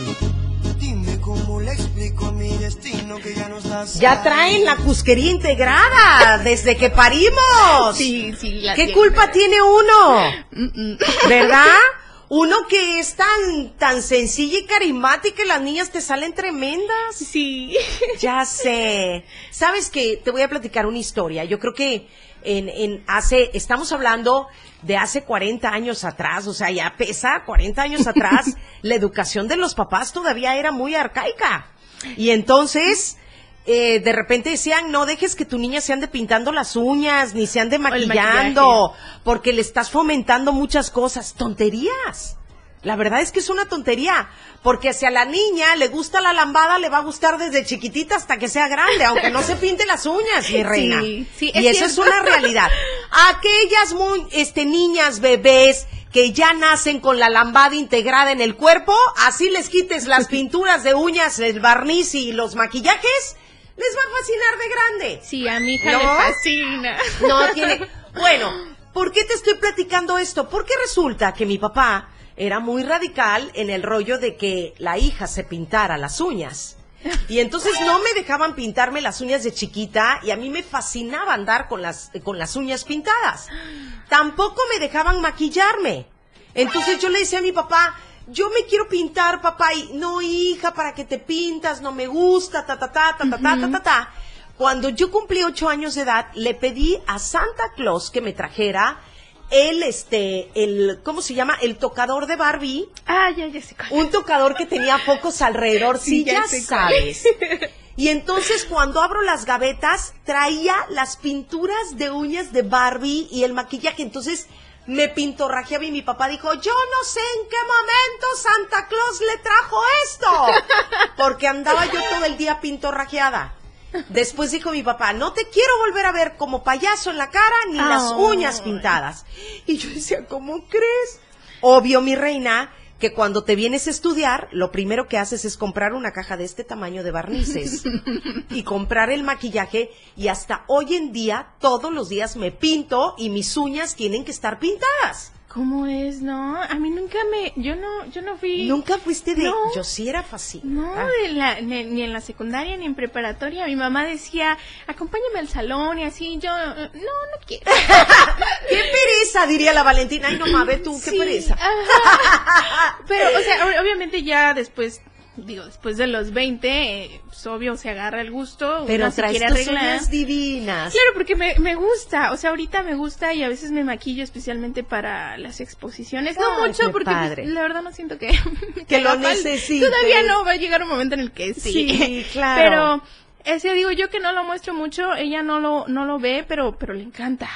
[0.79, 3.95] Dime cómo le explico a mi destino que ya no estás.
[3.99, 7.97] Ya traen la cusquería integrada desde que parimos.
[7.97, 8.93] Sí, sí, la ¿Qué tiene.
[9.01, 10.31] culpa tiene uno?
[10.53, 10.99] Mm, mm.
[11.29, 11.77] ¿Verdad?
[12.29, 17.15] Uno que es tan, tan sencilla y carismática y las niñas te salen tremendas.
[17.15, 17.77] Sí.
[18.21, 19.25] Ya sé.
[19.51, 21.45] Sabes que te voy a platicar una historia.
[21.45, 22.09] Yo creo que
[22.43, 24.49] en, en hace, estamos hablando
[24.83, 29.57] de hace 40 años atrás, o sea, ya pesa 40 años atrás, la educación de
[29.57, 31.71] los papás todavía era muy arcaica.
[32.17, 33.19] Y entonces,
[33.67, 37.47] eh, de repente decían, no dejes que tu niña se ande pintando las uñas, ni
[37.47, 38.93] se ande maquillando,
[39.25, 42.37] porque le estás fomentando muchas cosas, tonterías.
[42.83, 44.29] La verdad es que es una tontería,
[44.63, 48.15] porque si a la niña le gusta la lambada, le va a gustar desde chiquitita
[48.15, 51.01] hasta que sea grande, aunque no se pinte las uñas, mi reina.
[51.01, 52.71] sí, y es eso es una realidad.
[53.31, 58.95] Aquellas muy, este, niñas, bebés, que ya nacen con la lambada integrada en el cuerpo,
[59.17, 63.37] así les quites las pinturas de uñas, el barniz y los maquillajes,
[63.77, 65.21] les va a fascinar de grande.
[65.25, 65.99] Sí, a mi hija ¿No?
[65.99, 66.99] le fascina.
[67.21, 67.89] No tiene.
[68.15, 68.53] Bueno,
[68.93, 70.49] ¿por qué te estoy platicando esto?
[70.49, 75.27] Porque resulta que mi papá era muy radical en el rollo de que la hija
[75.27, 76.77] se pintara las uñas.
[77.29, 81.35] Y entonces no me dejaban pintarme las uñas de chiquita y a mí me fascinaba
[81.35, 83.47] andar con las, con las uñas pintadas.
[84.09, 86.07] Tampoco me dejaban maquillarme.
[86.55, 87.95] Entonces yo le decía a mi papá,
[88.29, 92.67] yo me quiero pintar, papá, y no, hija, para que te pintas, no me gusta,
[92.67, 93.43] ta, ta, ta, ta, uh -huh.
[93.43, 94.13] ta, ta, ta, ta.
[94.57, 98.99] Cuando yo cumplí ocho años de edad, le pedí a Santa Claus que me trajera
[99.51, 102.89] el este el cómo se llama el tocador de Barbie.
[103.07, 107.25] Ah ya ya sé un tocador que tenía pocos alrededor sí, ya, ya sabes.
[107.97, 113.53] y entonces cuando abro las gavetas traía las pinturas de uñas de Barbie y el
[113.53, 114.03] maquillaje.
[114.03, 114.49] Entonces
[114.87, 119.39] me pintorrajeaba y mi papá dijo, yo no sé en qué momento Santa Claus le
[119.39, 120.47] trajo esto.
[121.17, 123.55] Porque andaba yo todo el día pintorrajeada.
[124.09, 127.57] Después dijo mi papá, no te quiero volver a ver como payaso en la cara
[127.71, 129.25] ni las uñas pintadas.
[129.67, 131.21] Y yo decía, ¿cómo crees?
[131.63, 135.93] Obvio, mi reina, que cuando te vienes a estudiar, lo primero que haces es comprar
[135.93, 137.85] una caja de este tamaño de barnices
[138.51, 143.29] y comprar el maquillaje y hasta hoy en día, todos los días me pinto y
[143.31, 145.33] mis uñas tienen que estar pintadas.
[145.57, 146.61] ¿Cómo es, no?
[146.61, 148.67] A mí nunca me, yo no, yo no fui.
[148.67, 149.45] Nunca fuiste de...
[149.45, 149.75] No.
[149.75, 150.61] Yo sí era fácil.
[150.65, 153.65] No, de la- ni, ni en la secundaria ni en preparatoria.
[153.67, 156.39] Mi mamá decía, acompáñame al salón y así.
[156.43, 157.65] Yo, no, no quiero.
[158.69, 159.47] ¡Qué pereza!
[159.47, 160.29] Diría la Valentina.
[160.29, 161.55] Ay, no mames, tú, qué pereza.
[161.55, 162.99] ajá.
[163.09, 165.01] Pero, o sea, ob- obviamente ya después,
[165.37, 168.85] digo, después de los 20, eh, pues, obvio se agarra el gusto.
[168.87, 170.93] Pero se traes tus uñas divinas.
[170.93, 174.25] Claro, porque me, me gusta, o sea, ahorita me gusta y a veces me maquillo
[174.25, 176.37] especialmente para las exposiciones.
[176.39, 178.37] No mucho, porque pues, la verdad no siento que...
[178.87, 179.89] Que lo necesites.
[179.89, 181.89] Todavía no, va a llegar un momento en el que sí.
[181.89, 182.63] Sí, claro.
[182.63, 183.03] Pero,
[183.47, 186.77] ese digo yo que no lo muestro mucho, ella no lo, no lo ve, pero,
[186.79, 187.49] pero le encanta.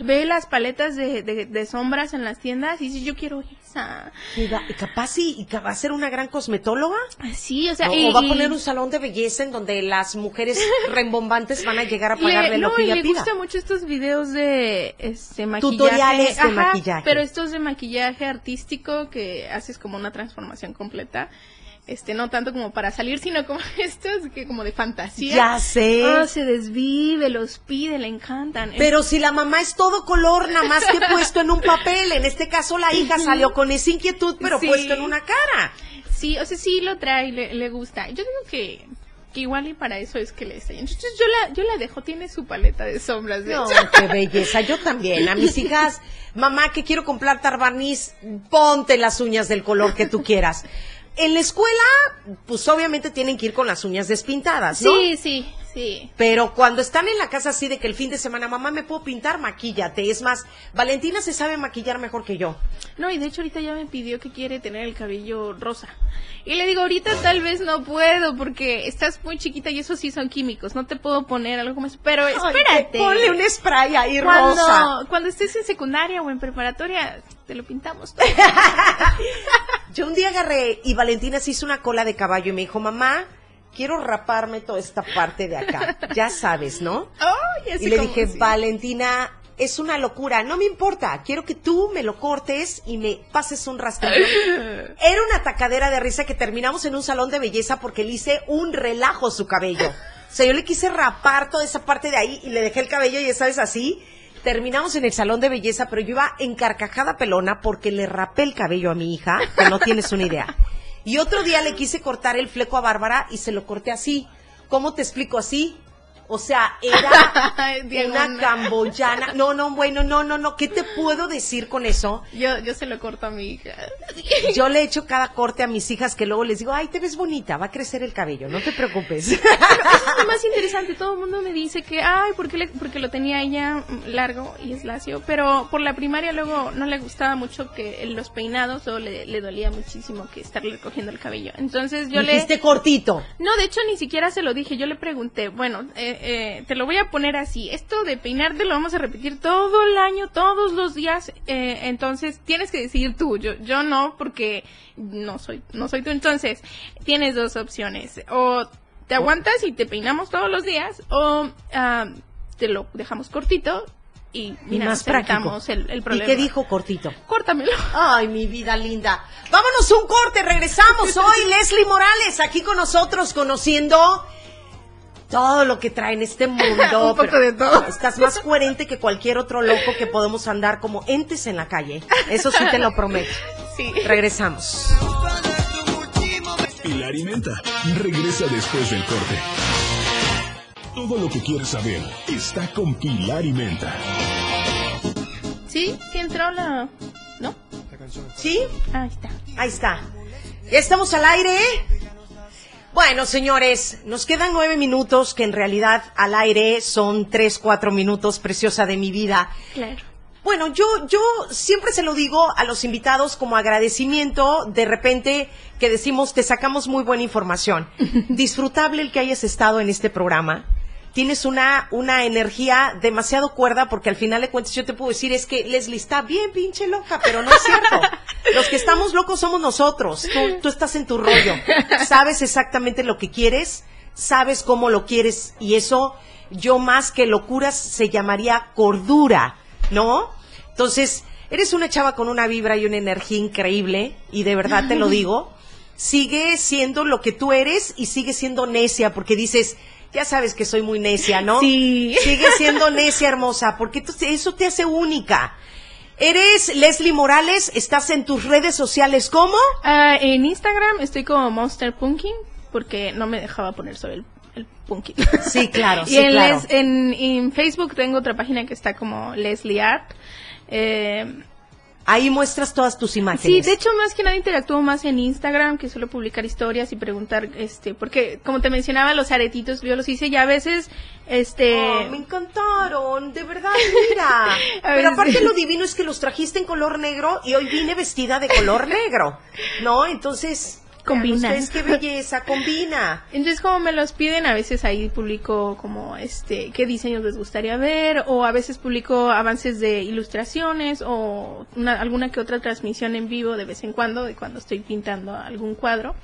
[0.04, 4.12] Ve las paletas de, de, de sombras en las tiendas y dice, yo quiero esa.
[4.36, 6.96] Y capaz sí, y que va a ser una gran cosmetóloga.
[7.34, 7.94] Sí, o sea, ¿no?
[7.94, 10.58] y- o va a poner un salón de belleza en donde las mujeres
[10.90, 13.18] rembombantes van a llegar a Le- pagarle lo no, que y ella le pida.
[13.20, 15.76] gustan mucho estos videos de este maquillaje.
[15.76, 17.02] Tutoriales de maquillaje.
[17.04, 21.28] Pero estos de maquillaje artístico que haces como una transformación completa.
[21.86, 25.36] Este, no tanto como para salir, sino como estos que como de fantasía.
[25.36, 26.04] Ya sé.
[26.04, 28.72] Oh, se desvive, los pide, le encantan.
[28.76, 32.10] Pero si la mamá es todo color, nada más que puesto en un papel.
[32.12, 34.66] En este caso la hija salió con esa inquietud, pero Sí.
[34.66, 35.72] puesto en una cara.
[36.12, 38.08] Sí, o sea, sí lo trae, le, le gusta.
[38.08, 38.84] Yo digo que,
[39.32, 42.02] que igual y para eso es que le está Entonces yo la, yo la dejo,
[42.02, 43.44] tiene su paleta de sombras.
[43.44, 43.90] De No, hecho.
[43.96, 44.60] qué belleza.
[44.62, 45.28] Yo también.
[45.28, 46.00] A mis hijas,
[46.34, 48.14] mamá, que quiero comprar barniz,
[48.50, 50.64] ponte las uñas del color que tú quieras.
[51.16, 51.82] En la escuela,
[52.46, 54.92] pues obviamente tienen que ir con las uñas despintadas, ¿no?
[54.92, 56.10] Sí, sí, sí.
[56.16, 58.82] Pero cuando están en la casa así de que el fin de semana, mamá, ¿me
[58.82, 59.38] puedo pintar?
[59.38, 60.10] Maquíllate.
[60.10, 60.44] Es más,
[60.74, 62.56] Valentina se sabe maquillar mejor que yo.
[62.98, 65.88] No, y de hecho ahorita ya me pidió que quiere tener el cabello rosa.
[66.44, 70.10] Y le digo, ahorita tal vez no puedo porque estás muy chiquita y eso sí
[70.10, 70.74] son químicos.
[70.74, 71.98] No te puedo poner algo como eso.
[72.02, 72.68] Pero espérate.
[72.68, 74.98] Ay, ponle un spray ahí cuando, rosa.
[75.08, 78.14] cuando estés en secundaria o en preparatoria, te lo pintamos.
[79.96, 82.78] Yo un día agarré y Valentina se hizo una cola de caballo y me dijo,
[82.78, 83.24] mamá,
[83.74, 85.96] quiero raparme toda esta parte de acá.
[86.14, 87.08] Ya sabes, ¿no?
[87.80, 88.38] Y le dije, sí.
[88.38, 93.20] Valentina, es una locura, no me importa, quiero que tú me lo cortes y me
[93.32, 94.16] pases un rastrillo.
[95.00, 98.42] Era una tacadera de risa que terminamos en un salón de belleza porque le hice
[98.48, 99.88] un relajo a su cabello.
[99.88, 102.88] O sea, yo le quise rapar toda esa parte de ahí y le dejé el
[102.88, 104.04] cabello, ya sabes, así.
[104.46, 108.54] Terminamos en el salón de belleza, pero yo iba encarcajada pelona porque le rapé el
[108.54, 110.54] cabello a mi hija, que no tienes una idea.
[111.04, 114.28] Y otro día le quise cortar el fleco a Bárbara y se lo corté así.
[114.68, 115.76] ¿Cómo te explico así?
[116.28, 119.32] O sea, era una camboyana.
[119.34, 120.56] No, no, bueno, no, no, no.
[120.56, 122.22] ¿Qué te puedo decir con eso?
[122.32, 123.74] Yo, yo se lo corto a mi hija.
[124.54, 127.16] Yo le echo cada corte a mis hijas que luego les digo, ay, te ves
[127.16, 129.28] bonita, va a crecer el cabello, no te preocupes.
[129.32, 130.94] Eso es lo más interesante.
[130.94, 134.72] Todo el mundo me dice que, ay, porque, le, porque lo tenía ella largo y
[134.72, 135.22] es lacio.
[135.26, 139.40] Pero por la primaria luego no le gustaba mucho que los peinados o le, le
[139.40, 141.52] dolía muchísimo que estarle recogiendo el cabello.
[141.56, 142.32] Entonces yo le...
[142.32, 143.22] Dijiste cortito.
[143.38, 144.76] No, de hecho ni siquiera se lo dije.
[144.76, 147.70] Yo le pregunté, bueno, eh, eh, te lo voy a poner así.
[147.70, 151.32] Esto de peinarte lo vamos a repetir todo el año, todos los días.
[151.46, 153.36] eh, entonces tienes que decidir tú.
[153.36, 154.64] Yo, yo no, porque
[154.96, 156.10] no soy, no soy tú.
[156.10, 156.62] Entonces
[157.04, 158.20] tienes dos opciones.
[158.30, 158.66] O
[159.06, 162.06] te aguantas y te peinamos todos los días, o ah,
[162.58, 163.84] te lo dejamos cortito
[164.32, 165.34] y, Y mira, más práctico.
[165.34, 166.26] evitamos el, el ¿Y problema.
[166.26, 167.12] qué dijo cortito?
[167.28, 167.70] Córtamelo.
[167.94, 169.24] Ay, mi vida linda.
[169.50, 171.36] Vámonos un corte, regresamos hoy.
[171.48, 174.26] Leslie Morales aquí con nosotros conociendo
[175.30, 176.82] todo lo que trae en este mundo.
[176.82, 177.84] Un poco pero de todo.
[177.86, 182.02] Estás más coherente que cualquier otro loco que podemos andar como entes en la calle.
[182.30, 183.30] Eso sí te lo prometo.
[183.76, 183.92] Sí.
[184.04, 184.90] Regresamos.
[186.82, 187.50] Pilar y Menta
[187.96, 189.40] regresa después del corte.
[190.94, 193.94] Todo lo que quieres saber está con Pilar y Menta.
[195.68, 196.88] Sí, sí entró la...
[197.40, 197.54] ¿No?
[198.36, 198.60] ¿Sí?
[198.94, 199.28] Ahí está.
[199.58, 200.00] Ahí está.
[200.70, 201.58] Ya estamos al aire.
[202.96, 208.38] Bueno, señores, nos quedan nueve minutos, que en realidad al aire son tres, cuatro minutos,
[208.38, 209.50] preciosa de mi vida.
[209.74, 210.00] Claro.
[210.42, 211.20] Bueno, yo, yo
[211.50, 216.88] siempre se lo digo a los invitados como agradecimiento, de repente que decimos, te sacamos
[216.88, 217.86] muy buena información.
[218.30, 220.64] Disfrutable el que hayas estado en este programa.
[221.16, 225.32] Tienes una, una energía demasiado cuerda porque al final de cuentas yo te puedo decir
[225.32, 228.02] es que Leslie está bien pinche loca, pero no es cierto.
[228.54, 230.28] Los que estamos locos somos nosotros.
[230.30, 231.54] Tú, tú estás en tu rollo.
[232.06, 236.16] Sabes exactamente lo que quieres, sabes cómo lo quieres y eso
[236.50, 239.56] yo más que locuras se llamaría cordura,
[239.90, 240.28] ¿no?
[240.68, 244.96] Entonces, eres una chava con una vibra y una energía increíble y de verdad te
[244.96, 245.50] lo digo,
[245.96, 249.78] sigue siendo lo que tú eres y sigue siendo necia porque dices,
[250.16, 251.60] ya sabes que soy muy necia, ¿no?
[251.60, 252.16] Sí.
[252.20, 255.54] Sigue siendo necia hermosa porque eso te hace única.
[256.18, 259.56] Eres Leslie Morales, estás en tus redes sociales ¿cómo?
[259.84, 262.32] Ah, en Instagram estoy como Monster Punkin
[262.72, 265.14] porque no me dejaba poner sobre el, el Punkin.
[265.44, 266.54] Sí, claro, y sí, en, claro.
[266.56, 270.10] Les- en, en Facebook tengo otra página que está como Leslie Art.
[270.68, 271.42] Eh,
[272.08, 273.66] Ahí muestras todas tus sí, imágenes.
[273.66, 277.48] de hecho más que nada interactúo más en Instagram que suelo publicar historias y preguntar,
[277.56, 280.88] este, porque como te mencionaba los aretitos yo los hice ya a veces,
[281.26, 283.72] este, Oh, me encantaron, de verdad,
[284.10, 284.56] mira.
[284.82, 285.44] Pero aparte sí.
[285.44, 288.86] lo divino es que los trajiste en color negro y hoy vine vestida de color
[288.88, 289.38] negro,
[289.82, 290.06] ¿no?
[290.06, 291.48] Entonces, Combina.
[291.50, 293.24] ustedes qué belleza, combina.
[293.32, 297.76] Entonces, como me los piden, a veces ahí publico como este qué diseños les gustaría
[297.76, 303.28] ver o a veces publico avances de ilustraciones o una- alguna que otra transmisión en
[303.28, 306.14] vivo de vez en cuando de cuando estoy pintando algún cuadro.